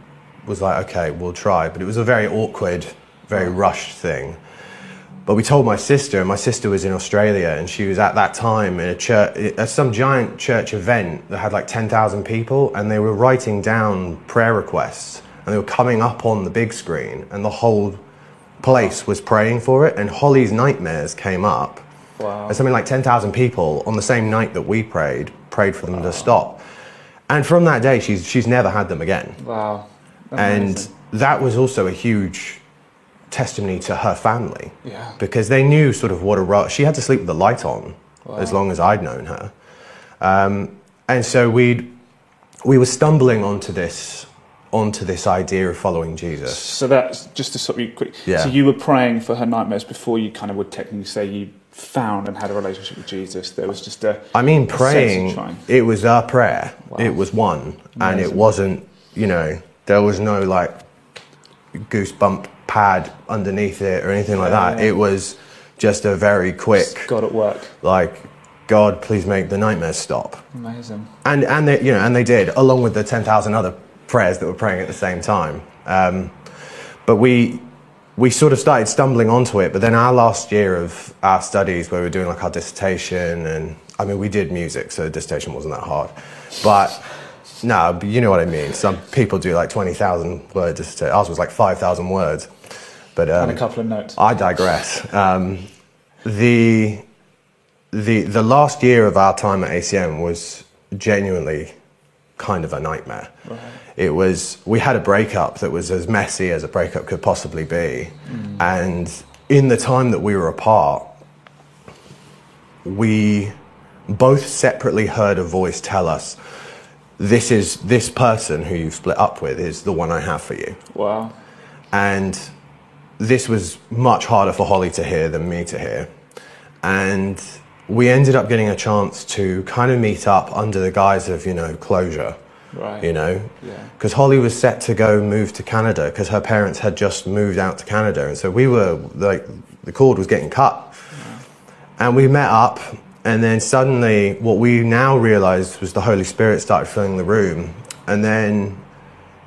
was 0.48 0.62
like 0.62 0.86
okay 0.90 1.12
we'll 1.12 1.34
try. 1.34 1.68
But 1.70 1.82
it 1.82 1.86
was 1.86 1.98
a 1.98 2.04
very 2.04 2.28
awkward 2.28 2.86
very 3.28 3.50
rushed 3.50 3.98
thing 3.98 4.38
but 5.26 5.36
we 5.36 5.44
told 5.44 5.66
my 5.66 5.76
sister 5.76 6.20
and 6.20 6.28
my 6.28 6.36
sister 6.36 6.70
was 6.70 6.84
in 6.84 6.92
australia 6.92 7.56
and 7.58 7.70
she 7.70 7.88
was 7.88 8.00
at 8.00 8.16
that 8.16 8.34
time 8.34 8.80
in 8.80 8.90
a 8.90 8.96
church 8.96 9.36
at 9.38 9.70
some 9.70 9.92
giant 9.92 10.38
church 10.38 10.74
event 10.74 11.28
that 11.30 11.38
had 11.38 11.54
like 11.54 11.68
10000 11.68 12.24
people 12.24 12.74
and 12.76 12.90
they 12.90 13.00
were 13.00 13.14
writing 13.14 13.62
down 13.62 14.18
prayer 14.26 14.54
requests 14.54 15.22
and 15.46 15.54
they 15.54 15.58
were 15.58 15.64
coming 15.64 16.02
up 16.02 16.26
on 16.26 16.44
the 16.44 16.50
big 16.50 16.74
screen 16.74 17.26
and 17.32 17.46
the 17.46 17.50
whole 17.50 17.98
place 18.62 19.08
was 19.08 19.20
praying 19.20 19.60
for 19.60 19.88
it, 19.88 19.98
and 19.98 20.10
Holly's 20.10 20.52
nightmares 20.52 21.14
came 21.14 21.46
up. 21.46 21.80
Wow. 22.20 22.48
And 22.48 22.56
something 22.56 22.74
like 22.74 22.86
10,000 22.86 23.32
people 23.32 23.84
on 23.86 23.96
the 23.96 24.02
same 24.02 24.30
night 24.30 24.54
that 24.54 24.62
we 24.62 24.84
prayed, 24.84 25.32
prayed 25.50 25.76
for 25.76 25.88
them 25.88 26.02
to 26.04 26.14
stop. 26.14 26.62
And 27.30 27.46
from 27.46 27.66
that 27.66 27.82
day, 27.82 28.00
she's, 28.00 28.28
she's 28.28 28.48
never 28.48 28.70
had 28.70 28.90
them 28.90 29.02
again. 29.02 29.36
Wow. 29.44 29.88
And 30.32 30.88
that 31.12 31.42
was 31.42 31.58
also 31.58 31.88
a 31.88 31.92
huge 31.92 32.61
testimony 33.32 33.80
to 33.80 33.96
her 33.96 34.14
family. 34.14 34.72
Yeah. 34.84 35.14
Because 35.18 35.50
they 35.50 35.64
knew 35.64 35.94
sort 35.94 36.12
of 36.12 36.22
what 36.22 36.38
a 36.38 36.42
ru- 36.42 36.70
She 36.70 36.84
had 36.84 36.94
to 36.96 37.02
sleep 37.02 37.22
with 37.22 37.28
the 37.28 37.34
light 37.34 37.66
on 37.66 37.96
as 38.38 38.54
long 38.54 38.72
as 38.72 38.80
I'd 38.80 39.02
known 39.02 39.26
her. 39.26 39.52
Um, 40.22 40.78
and 41.08 41.26
so 41.26 41.50
we'd, 41.50 41.92
we 42.64 42.78
were 42.78 42.86
stumbling 42.86 43.44
onto 43.44 43.74
this, 43.74 44.26
onto 44.72 45.04
this 45.04 45.26
idea 45.28 45.70
of 45.70 45.78
following 45.78 46.16
Jesus. 46.16 46.58
So 46.58 46.88
that's 46.88 47.26
just 47.28 47.54
to 47.54 47.60
stop 47.60 47.80
you 47.80 47.92
quick. 47.92 48.14
Yeah. 48.26 48.44
So 48.44 48.50
you 48.50 48.66
were 48.66 48.74
praying 48.74 49.22
for 49.22 49.36
her 49.36 49.46
nightmares 49.46 49.84
before 49.84 50.20
you 50.20 50.32
kind 50.32 50.52
of 50.52 50.58
would 50.58 50.72
technically 50.72 51.06
say 51.06 51.26
you 51.26 51.50
found 51.72 52.28
and 52.28 52.38
had 52.38 52.52
a 52.52 52.54
relationship 52.54 52.98
with 52.98 53.08
Jesus. 53.08 53.52
There 53.52 53.68
was 53.68 53.82
just 53.82 54.04
a. 54.04 54.22
I 54.36 54.42
mean, 54.42 54.64
of 54.64 54.70
praying, 54.70 55.58
it 55.68 55.82
was 55.82 56.06
our 56.06 56.22
prayer. 56.22 56.74
Wow. 56.90 56.98
It 57.00 57.16
was 57.16 57.34
one. 57.34 57.82
And 58.00 58.20
it 58.20 58.34
wasn't, 58.34 58.88
you 59.16 59.28
know, 59.28 59.62
there 59.88 60.02
was 60.02 60.20
no 60.20 60.44
like 60.44 60.72
goosebump 61.74 62.48
pad 62.72 63.12
underneath 63.28 63.82
it 63.82 64.06
or 64.06 64.12
anything 64.12 64.40
like 64.40 64.52
that. 64.52 64.80
It 64.80 64.96
was 64.96 65.38
just 65.78 66.06
a 66.06 66.16
very 66.16 66.54
quick, 66.54 67.04
God 67.06 67.26
at 67.26 67.34
work. 67.34 67.68
like, 67.82 68.24
God, 68.68 69.02
please 69.02 69.26
make 69.26 69.50
the 69.50 69.58
nightmares 69.58 69.98
stop. 69.98 70.38
Amazing. 70.56 71.06
And, 71.26 71.44
and 71.44 71.68
they, 71.68 71.84
you 71.84 71.92
know, 71.92 72.00
and 72.00 72.16
they 72.16 72.24
did, 72.24 72.48
along 72.56 72.82
with 72.82 72.94
the 72.94 73.04
10,000 73.04 73.54
other 73.54 73.78
prayers 74.08 74.38
that 74.38 74.46
were 74.46 74.54
praying 74.54 74.80
at 74.80 74.88
the 74.88 74.94
same 74.94 75.20
time. 75.20 75.62
Um, 75.86 76.32
but 77.06 77.18
we, 77.18 77.60
we 78.16 78.30
sort 78.30 78.54
of 78.54 78.60
started 78.60 78.86
stumbling 78.88 79.30
onto 79.30 79.60
it. 79.60 79.74
But 79.74 79.82
then 79.82 79.94
our 79.94 80.14
last 80.14 80.50
year 80.50 80.78
of 80.78 81.14
our 81.24 81.42
studies, 81.42 81.92
where 81.92 82.00
we 82.00 82.06
were 82.06 82.10
doing 82.10 82.28
like 82.28 82.42
our 82.42 82.52
dissertation, 82.52 83.48
and 83.48 83.76
I 84.00 84.06
mean, 84.06 84.18
we 84.18 84.30
did 84.30 84.50
music, 84.50 84.94
so 84.94 85.04
the 85.04 85.10
dissertation 85.10 85.54
wasn't 85.54 85.74
that 85.74 85.84
hard. 85.84 86.10
But 86.64 87.04
no, 87.64 87.98
but 88.00 88.08
you 88.08 88.22
know 88.22 88.30
what 88.30 88.40
I 88.40 88.46
mean. 88.46 88.72
Some 88.72 88.96
people 89.12 89.40
do 89.40 89.56
like 89.56 89.70
20,000 89.70 90.54
word 90.54 90.78
dissertation. 90.78 91.14
Ours 91.14 91.28
was 91.28 91.38
like 91.38 91.52
5,000 91.52 92.10
words. 92.10 92.48
But 93.22 93.30
um, 93.30 93.50
And 93.50 93.52
a 93.56 93.60
couple 93.60 93.82
of 93.82 93.86
notes. 93.86 94.16
I 94.18 94.34
digress. 94.34 95.14
Um, 95.14 95.60
the, 96.26 97.00
the, 97.92 98.24
the 98.24 98.42
last 98.42 98.82
year 98.82 99.06
of 99.06 99.16
our 99.16 99.38
time 99.38 99.64
at 99.64 99.70
ACM 99.70 100.24
was 100.24 100.64
genuinely 100.98 101.72
kind 102.40 102.66
of 102.66 102.74
a 102.74 102.80
nightmare. 102.80 103.30
It 103.96 104.10
was, 104.10 104.58
we 104.66 104.80
had 104.80 104.96
a 104.96 105.00
breakup 105.00 105.60
that 105.60 105.70
was 105.70 105.92
as 105.92 106.08
messy 106.08 106.50
as 106.50 106.64
a 106.64 106.68
breakup 106.68 107.06
could 107.06 107.22
possibly 107.22 107.64
be. 107.64 108.10
And 108.60 109.14
in 109.50 109.68
the 109.68 109.78
time 109.78 110.10
that 110.12 110.20
we 110.22 110.36
were 110.36 110.48
apart, 110.48 111.06
we 112.86 113.52
both 114.10 114.48
separately 114.48 115.06
heard 115.06 115.38
a 115.38 115.44
voice 115.44 115.80
tell 115.80 116.08
us, 116.08 116.38
this 117.20 117.52
is 117.52 117.76
this 117.82 118.10
person 118.10 118.64
who 118.64 118.74
you've 118.74 118.96
split 118.96 119.20
up 119.20 119.44
with 119.44 119.60
is 119.60 119.84
the 119.84 119.94
one 119.94 120.12
I 120.12 120.22
have 120.22 120.42
for 120.42 120.56
you. 120.56 120.76
Wow. 120.96 121.32
And 121.92 122.40
this 123.22 123.48
was 123.48 123.78
much 123.92 124.26
harder 124.26 124.52
for 124.52 124.66
Holly 124.66 124.90
to 124.92 125.04
hear 125.04 125.30
than 125.30 125.48
me 125.48 125.64
to 125.66 125.78
hear. 125.78 126.10
And 126.82 127.42
we 127.88 128.10
ended 128.10 128.36
up 128.36 128.50
getting 128.50 128.70
a 128.70 128.76
chance 128.76 129.24
to 129.26 129.62
kind 129.64 129.92
of 129.92 130.00
meet 130.00 130.28
up 130.28 130.56
under 130.58 130.80
the 130.80 130.92
guise 130.92 131.30
of, 131.30 131.46
you 131.46 131.54
know, 131.54 131.76
closure. 131.76 132.36
Right. 132.74 133.04
You 133.04 133.14
know? 133.14 133.50
Yeah. 133.62 133.90
Because 133.98 134.14
Holly 134.14 134.40
was 134.40 134.58
set 134.58 134.82
to 134.82 134.96
go 134.96 135.22
move 135.22 135.54
to 135.54 135.64
Canada 135.64 136.10
because 136.10 136.30
her 136.30 136.42
parents 136.42 136.80
had 136.80 136.98
just 136.98 137.28
moved 137.28 137.60
out 137.60 137.78
to 137.78 137.86
Canada. 137.86 138.28
And 138.28 138.38
so 138.38 138.50
we 138.50 138.66
were 138.68 138.96
like, 139.14 139.46
the 139.84 139.92
cord 139.92 140.18
was 140.18 140.26
getting 140.26 140.50
cut. 140.50 140.88
And 142.00 142.16
we 142.16 142.28
met 142.28 142.50
up, 142.50 142.80
and 143.24 143.44
then 143.44 143.60
suddenly, 143.60 144.34
what 144.40 144.58
we 144.58 144.82
now 144.82 145.16
realized 145.18 145.80
was 145.80 145.94
the 145.94 146.02
Holy 146.02 146.24
Spirit 146.24 146.60
started 146.60 146.88
filling 146.88 147.18
the 147.18 147.24
room. 147.24 147.76
And 148.08 148.26
then 148.26 148.82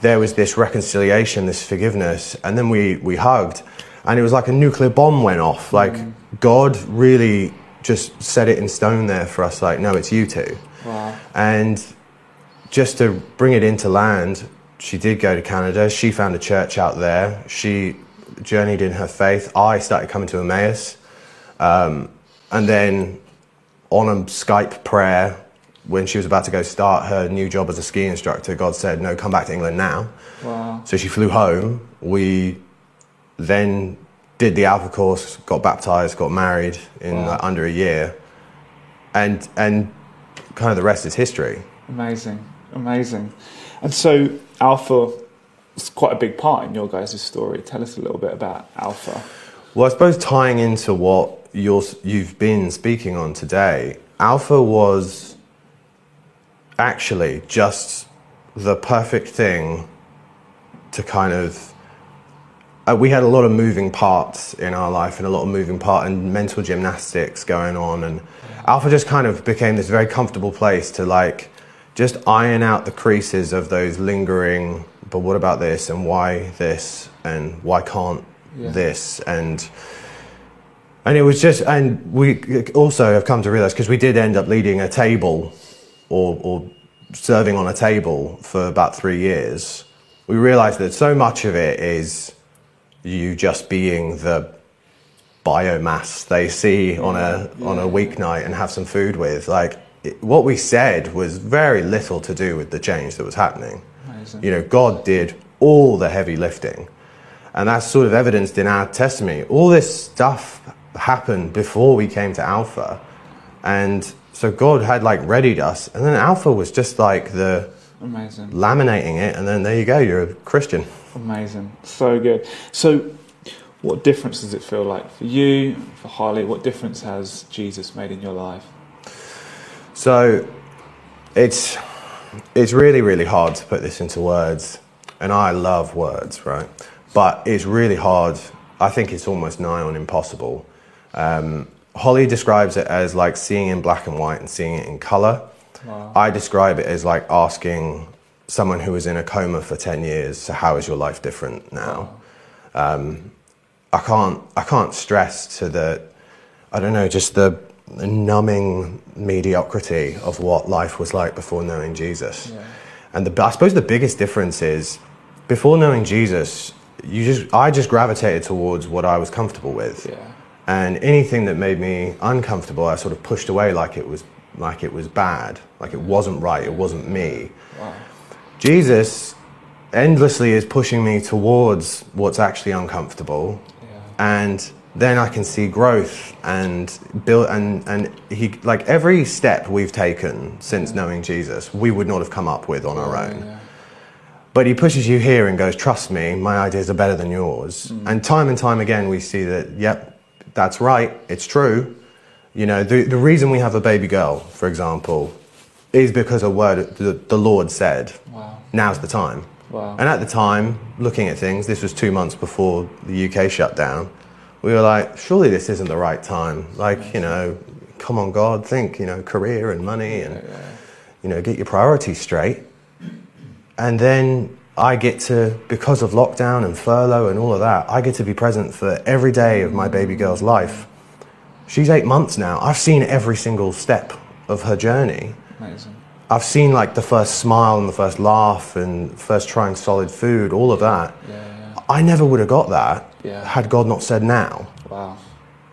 there 0.05 0.19
was 0.19 0.35
this 0.35 0.59
reconciliation, 0.59 1.47
this 1.47 1.67
forgiveness, 1.67 2.37
and 2.45 2.59
then 2.59 2.69
we, 2.69 2.97
we 2.97 3.17
hugged. 3.17 3.63
And 4.05 4.21
it 4.21 4.23
was 4.23 4.33
like 4.33 4.49
a 4.49 4.53
nuclear 4.53 4.91
bomb 4.91 5.23
went 5.23 5.41
off. 5.41 5.73
Like, 5.73 5.97
God 6.41 6.77
really 6.89 7.55
just 7.83 8.23
set 8.23 8.47
it 8.47 8.59
in 8.59 8.69
stone 8.69 9.07
there 9.07 9.25
for 9.25 9.43
us, 9.43 9.63
like, 9.63 9.81
no, 9.81 9.95
it's 9.95 10.13
you 10.13 10.27
two. 10.27 10.59
Wow. 10.85 11.19
And 11.35 11.83
just 12.69 12.99
to 12.99 13.13
bring 13.39 13.55
it 13.55 13.65
into 13.65 13.89
land, 13.89 14.47
she 14.79 14.99
did 14.99 15.21
go 15.21 15.35
to 15.35 15.41
Canada. 15.41 15.89
She 15.89 16.13
found 16.13 16.35
a 16.35 16.39
church 16.39 16.77
out 16.77 16.99
there. 16.99 17.43
She 17.49 17.97
journeyed 18.43 18.83
in 18.83 18.93
her 18.93 19.09
faith. 19.09 19.57
I 19.57 19.79
started 19.79 20.11
coming 20.11 20.29
to 20.29 20.39
Emmaus. 20.41 20.99
Um, 21.59 22.11
and 22.53 22.69
then 22.69 23.23
on 23.89 24.09
a 24.09 24.17
Skype 24.25 24.85
prayer, 24.85 25.44
when 25.87 26.07
she 26.07 26.19
was 26.19 26.27
about 26.27 26.45
to 26.45 26.51
go 26.51 26.63
start 26.63 27.07
her 27.07 27.29
new 27.29 27.49
job 27.49 27.69
as 27.69 27.79
a 27.79 27.83
ski 27.83 28.07
instructor, 28.07 28.55
God 28.55 28.75
said, 28.75 29.01
No, 29.01 29.15
come 29.15 29.31
back 29.31 29.47
to 29.47 29.53
England 29.53 29.77
now. 29.77 30.09
Wow. 30.43 30.83
So 30.85 30.97
she 30.97 31.09
flew 31.09 31.29
home. 31.29 31.87
We 32.01 32.59
then 33.37 33.97
did 34.39 34.57
the 34.57 34.65
Alpha 34.65 34.89
course, 34.89 35.37
got 35.47 35.63
baptized, 35.63 36.17
got 36.17 36.31
married 36.31 36.79
in 37.01 37.17
Wow. 37.17 37.29
like, 37.29 37.45
under 37.45 37.65
a 37.67 37.71
year. 37.71 38.15
And, 39.15 39.49
and 39.57 39.93
kind 40.55 40.71
of 40.71 40.77
the 40.77 40.83
rest 40.83 41.07
is 41.07 41.15
history. 41.15 41.63
Amazing. 41.89 42.45
Amazing. 42.73 43.33
And 43.83 43.93
so 43.93 44.31
Alpha 44.61 45.13
is 45.77 45.91
quite 45.91 46.13
a 46.13 46.17
big 46.17 46.37
part 46.39 46.67
in 46.67 46.75
your 46.75 46.89
guys' 46.89 47.21
story. 47.21 47.61
Tell 47.63 47.83
us 47.83 47.97
a 47.97 48.01
little 48.01 48.19
bit 48.19 48.33
about 48.33 48.71
Alpha. 48.77 49.23
Well, 49.75 49.87
I 49.87 49.89
suppose 49.91 50.17
tying 50.19 50.59
into 50.59 50.95
what 50.95 51.47
you're, 51.53 51.83
you've 52.03 52.39
been 52.39 52.71
speaking 52.71 53.17
on 53.17 53.35
today, 53.35 53.99
Alpha 54.19 54.61
was 54.63 55.34
actually 56.79 57.43
just 57.47 58.09
the 58.57 58.77
perfect 58.77 59.29
thing 59.29 59.89
to 60.93 61.03
kind 61.03 61.33
of. 61.33 61.73
Uh, 62.87 62.95
we 62.95 63.09
had 63.09 63.23
a 63.23 63.27
lot 63.27 63.45
of 63.45 63.51
moving 63.51 63.91
parts 63.91 64.53
in 64.55 64.75
our 64.75 64.91
life 64.91 65.19
and 65.19 65.27
a 65.27 65.31
lot 65.31 65.43
of 65.43 65.49
moving 65.49 65.79
part 65.79 66.07
and 66.07 66.33
mental 66.35 66.63
gymnastics 66.63 67.43
going 67.43 67.79
on 67.79 68.05
and 68.05 68.21
alpha 68.67 68.91
just 68.91 69.07
kind 69.07 69.27
of 69.27 69.43
became 69.43 69.75
this 69.75 69.89
very 69.89 70.05
comfortable 70.07 70.53
place 70.53 70.91
to 70.91 71.07
like 71.07 71.49
just 71.95 72.19
iron 72.27 72.63
out 72.63 72.85
the 72.85 72.91
creases 72.91 73.55
of 73.55 73.71
those 73.71 73.99
lingering 73.99 74.85
but 75.09 75.21
what 75.21 75.35
about 75.35 75.61
this 75.61 75.89
and 75.89 76.05
why 76.05 76.51
this 76.59 77.09
and 77.25 77.55
why 77.63 77.81
can't 77.81 78.23
Yeah. 78.59 78.71
this 78.71 79.19
and 79.21 79.67
and 81.07 81.17
it 81.17 81.23
was 81.23 81.41
just 81.41 81.63
and 81.63 82.13
we 82.13 82.67
also 82.75 83.15
have 83.15 83.25
come 83.25 83.41
to 83.45 83.51
realize 83.51 83.73
because 83.73 83.89
we 83.89 83.97
did 83.97 84.19
end 84.19 84.37
up 84.37 84.47
leading 84.47 84.83
a 84.83 84.91
table 84.91 85.55
or, 86.09 86.39
or 86.43 86.71
serving 87.13 87.57
on 87.57 87.67
a 87.67 87.75
table 87.75 88.37
for 88.39 88.67
about 88.67 88.95
three 88.95 89.19
years 89.19 89.85
we 90.27 90.37
realized 90.37 90.79
that 90.79 90.93
so 90.93 91.15
much 91.15 91.45
of 91.45 91.55
it 91.55 91.81
is 91.81 92.35
you 93.03 93.37
just 93.37 93.69
being 93.69 94.17
the 94.19 94.55
biomass 95.45 96.27
they 96.27 96.49
see 96.49 96.99
on 96.99 97.17
a 97.17 97.51
on 97.63 97.79
a 97.79 97.87
weeknight 97.87 98.45
and 98.47 98.55
have 98.55 98.71
some 98.71 98.85
food 98.85 99.17
with. 99.17 99.49
Like 99.49 99.79
it, 100.03 100.23
what 100.23 100.45
we 100.45 100.57
said 100.57 101.13
was 101.13 101.37
very 101.37 101.83
little 101.83 102.21
to 102.23 102.35
do 102.35 102.57
with 102.57 102.71
the 102.71 102.79
change 102.79 103.17
that 103.17 103.25
was 103.25 103.35
happening. 103.35 103.83
Amazing. 104.09 104.43
you 104.43 104.51
know 104.51 104.63
god 104.63 105.05
did 105.05 105.35
all 105.61 105.99
the 105.99 106.09
heavy 106.09 106.37
lifting. 106.37 106.89
And 107.53 107.69
that's 107.69 107.87
sort 107.87 108.07
of 108.07 108.15
evidenced 108.15 108.59
in 108.59 108.67
our 108.67 108.89
testimony. 108.89 109.45
All 109.45 109.69
this 109.69 110.07
stuff 110.07 110.61
happened 110.97 111.53
before 111.53 111.95
we 111.95 112.09
came 112.09 112.33
to 112.33 112.43
alpha. 112.43 113.01
And 113.63 114.13
so 114.35 114.53
god 114.53 114.83
had 114.83 115.03
like 115.03 115.21
readied 115.27 115.59
us 115.59 115.89
and 115.95 116.05
then 116.05 116.15
alpha 116.15 116.53
was 116.53 116.71
just 116.71 116.99
like 116.99 117.33
the 117.33 117.71
Amazing. 118.03 118.51
laminating 118.51 119.17
it 119.17 119.35
and 119.37 119.49
then 119.49 119.63
there 119.63 119.79
you 119.79 119.87
go 119.87 119.99
you're 119.99 120.23
a 120.23 120.35
christian 120.45 120.85
Amazing. 121.15 121.77
So 121.85 122.19
good. 122.19 122.47
So, 122.73 123.11
what 123.83 124.03
difference 124.03 124.41
does 124.41 124.55
it 124.55 124.63
feel 124.63 124.83
like 124.83 125.11
for 125.11 125.25
you, 125.25 125.77
for 125.97 126.09
Harley? 126.09 126.45
What 126.45 126.65
difference 126.65 127.03
has 127.03 127.45
Jesus 127.45 127.95
made 127.95 128.11
in 128.11 128.21
your 128.21 128.33
life? 128.33 128.67
So 129.95 130.49
it's 131.37 131.77
it's 132.55 132.73
really 132.73 133.01
really 133.01 133.25
hard 133.25 133.55
to 133.57 133.65
put 133.67 133.83
this 133.83 134.01
into 134.01 134.21
words, 134.21 134.79
and 135.21 135.33
I 135.33 135.53
love 135.53 135.95
words, 135.95 136.45
right? 136.45 136.69
But 137.13 137.47
it's 137.47 137.65
really 137.65 137.97
hard. 137.97 138.39
I 138.81 138.89
think 138.91 139.13
it's 139.13 139.29
almost 139.29 139.61
nigh 139.61 139.83
on 139.83 139.95
impossible. 139.95 140.67
Um, 141.15 141.69
Holly 141.95 142.27
describes 142.27 142.77
it 142.77 142.87
as 142.89 143.15
like 143.15 143.37
seeing 143.37 143.69
in 143.69 143.81
black 143.81 144.07
and 144.07 144.19
white 144.19 144.41
and 144.41 144.51
seeing 144.51 144.75
it 144.75 144.87
in 144.87 144.99
color. 144.99 145.49
I 146.15 146.31
describe 146.31 146.79
it 146.79 146.87
as 146.87 147.05
like 147.05 147.27
asking 147.29 148.09
someone 148.47 148.81
who 148.81 148.93
was 148.93 149.07
in 149.07 149.17
a 149.17 149.23
coma 149.23 149.61
for 149.61 149.77
10 149.77 150.03
years, 150.03 150.39
so 150.39 150.53
how 150.53 150.77
is 150.77 150.89
your 150.89 150.97
life 150.97 151.23
different 151.23 151.73
now? 151.73 152.15
Um, 152.75 153.31
I 153.93 153.99
can't, 153.99 154.43
I 154.57 154.63
can't 154.65 154.95
stress 154.95 155.59
to 155.59 155.69
the, 155.69 156.03
I 156.73 156.81
don't 156.81 156.93
know, 156.93 157.07
just 157.09 157.35
the 157.35 157.59
numbing 157.89 159.03
mediocrity 159.15 160.17
of 160.17 160.41
what 160.41 160.69
life 160.69 160.99
was 160.99 161.15
like 161.15 161.35
before 161.35 161.63
knowing 161.63 161.95
Jesus. 161.95 162.53
And 163.13 163.27
the, 163.27 163.45
I 163.45 163.51
suppose 163.51 163.75
the 163.75 163.83
biggest 163.83 164.19
difference 164.19 164.63
is 164.63 164.99
before 165.49 165.77
knowing 165.79 166.05
Jesus, 166.05 166.73
you 167.05 167.25
just, 167.25 167.53
I 167.53 167.71
just 167.71 167.89
gravitated 167.89 168.43
towards 168.43 168.89
what 168.89 169.05
I 169.05 169.19
was 169.19 169.31
comfortable 169.31 169.73
with. 169.73 170.07
Yeah. 170.09 170.17
And 170.67 170.97
anything 170.99 171.45
that 171.45 171.57
made 171.57 171.79
me 171.79 172.15
uncomfortable, 172.23 172.87
I 172.87 172.97
sort 172.97 173.13
of 173.13 173.23
pushed 173.23 173.49
away 173.49 173.73
like 173.73 173.97
it 173.97 174.07
was 174.07 174.25
like 174.57 174.85
it 174.85 174.93
was 174.93 175.09
bad, 175.09 175.61
like 175.81 175.93
it 175.93 176.01
wasn't 176.01 176.41
right, 176.41 176.63
it 176.63 176.73
wasn't 176.73 177.09
me. 177.09 177.51
Jesus 178.59 179.35
endlessly 179.93 180.53
is 180.53 180.65
pushing 180.65 181.05
me 181.05 181.21
towards 181.21 182.03
what's 182.15 182.39
actually 182.39 182.73
uncomfortable, 182.73 183.61
and 184.19 184.71
then 184.97 185.19
I 185.19 185.29
can 185.29 185.45
see 185.45 185.67
growth 185.67 186.37
and 186.45 186.99
build 187.25 187.49
and 187.49 187.87
and 187.89 188.13
he 188.31 188.49
like 188.63 188.83
every 188.89 189.25
step 189.25 189.69
we've 189.69 189.93
taken 189.93 190.59
since 190.61 190.95
knowing 190.95 191.23
Jesus, 191.23 191.75
we 191.75 191.91
would 191.91 192.07
not 192.07 192.21
have 192.21 192.31
come 192.31 192.49
up 192.49 192.69
with 192.69 192.87
on 192.87 192.97
our 192.97 193.17
own. 193.17 193.59
But 194.55 194.69
he 194.69 194.75
pushes 194.75 195.09
you 195.09 195.19
here 195.19 195.49
and 195.49 195.59
goes, 195.59 195.75
Trust 195.75 196.13
me, 196.13 196.37
my 196.37 196.59
ideas 196.59 196.89
are 196.89 196.95
better 196.95 197.17
than 197.17 197.29
yours. 197.29 197.91
Mm. 197.91 198.07
And 198.07 198.25
time 198.25 198.49
and 198.49 198.57
time 198.57 198.79
again, 198.79 199.09
we 199.09 199.19
see 199.19 199.43
that, 199.43 199.71
yep, 199.73 200.14
that's 200.55 200.81
right, 200.81 201.13
it's 201.29 201.47
true. 201.47 201.95
You 202.55 202.67
know, 202.67 202.85
the, 202.85 203.03
the 203.03 203.17
reason 203.17 203.51
we 203.51 203.59
have 203.59 203.75
a 203.75 203.81
baby 203.81 204.07
girl, 204.07 204.39
for 204.41 204.69
example, 204.69 205.33
is 205.93 206.13
because 206.13 206.43
a 206.43 206.51
word 206.51 206.97
the, 206.97 207.13
the 207.13 207.39
Lord 207.39 207.71
said, 207.71 208.13
Wow. 208.33 208.59
now's 208.73 208.99
the 208.99 209.09
time. 209.09 209.45
Wow. 209.71 209.97
And 209.99 210.09
at 210.09 210.21
the 210.21 210.27
time, 210.27 210.79
looking 210.99 211.29
at 211.29 211.37
things, 211.37 211.67
this 211.67 211.83
was 211.83 211.93
two 211.93 212.13
months 212.13 212.35
before 212.37 212.89
the 213.07 213.29
UK 213.29 213.51
shut 213.51 213.75
down, 213.77 214.09
we 214.63 214.73
were 214.73 214.81
like, 214.81 215.19
surely 215.19 215.51
this 215.51 215.69
isn't 215.69 215.89
the 215.89 215.97
right 215.97 216.23
time. 216.23 216.67
Like, 216.77 217.13
you 217.13 217.21
know, 217.21 217.59
come 217.99 218.19
on, 218.19 218.33
God, 218.33 218.65
think, 218.65 218.99
you 218.99 219.07
know, 219.07 219.23
career 219.23 219.73
and 219.73 219.85
money 219.85 220.23
and, 220.23 220.43
you 221.23 221.29
know, 221.29 221.43
get 221.43 221.57
your 221.57 221.67
priorities 221.67 222.21
straight. 222.21 222.63
And 223.79 223.99
then 223.99 224.57
I 224.77 224.97
get 224.97 225.21
to, 225.21 225.59
because 225.69 226.03
of 226.03 226.11
lockdown 226.11 226.65
and 226.65 226.77
furlough 226.77 227.29
and 227.29 227.39
all 227.39 227.53
of 227.55 227.61
that, 227.61 227.89
I 227.89 228.01
get 228.01 228.17
to 228.17 228.25
be 228.25 228.35
present 228.35 228.75
for 228.75 229.01
every 229.07 229.31
day 229.31 229.63
of 229.63 229.73
my 229.73 229.87
baby 229.89 230.17
girl's 230.17 230.43
life. 230.43 230.87
She's 231.69 231.89
eight 231.89 232.05
months 232.05 232.37
now. 232.39 232.59
I've 232.61 232.77
seen 232.77 233.03
every 233.03 233.37
single 233.37 233.73
step 233.73 234.13
of 234.49 234.63
her 234.63 234.77
journey. 234.77 235.35
Amazing. 235.61 235.95
I've 236.29 236.43
seen 236.43 236.73
like 236.73 236.95
the 236.95 237.03
first 237.03 237.37
smile 237.39 237.79
and 237.79 237.89
the 237.89 237.93
first 237.93 238.19
laugh 238.19 238.75
and 238.77 239.19
first 239.19 239.49
trying 239.49 239.77
solid 239.77 240.11
food, 240.11 240.53
all 240.53 240.73
of 240.73 240.81
that. 240.81 241.15
Yeah. 241.29 241.75
I 241.89 242.03
never 242.03 242.25
would 242.25 242.41
have 242.41 242.49
got 242.49 242.71
that 242.71 243.13
Yeah. 243.23 243.45
had 243.45 243.69
God 243.71 243.87
not 243.87 244.03
said 244.03 244.23
now. 244.23 244.67
Wow. 244.91 245.17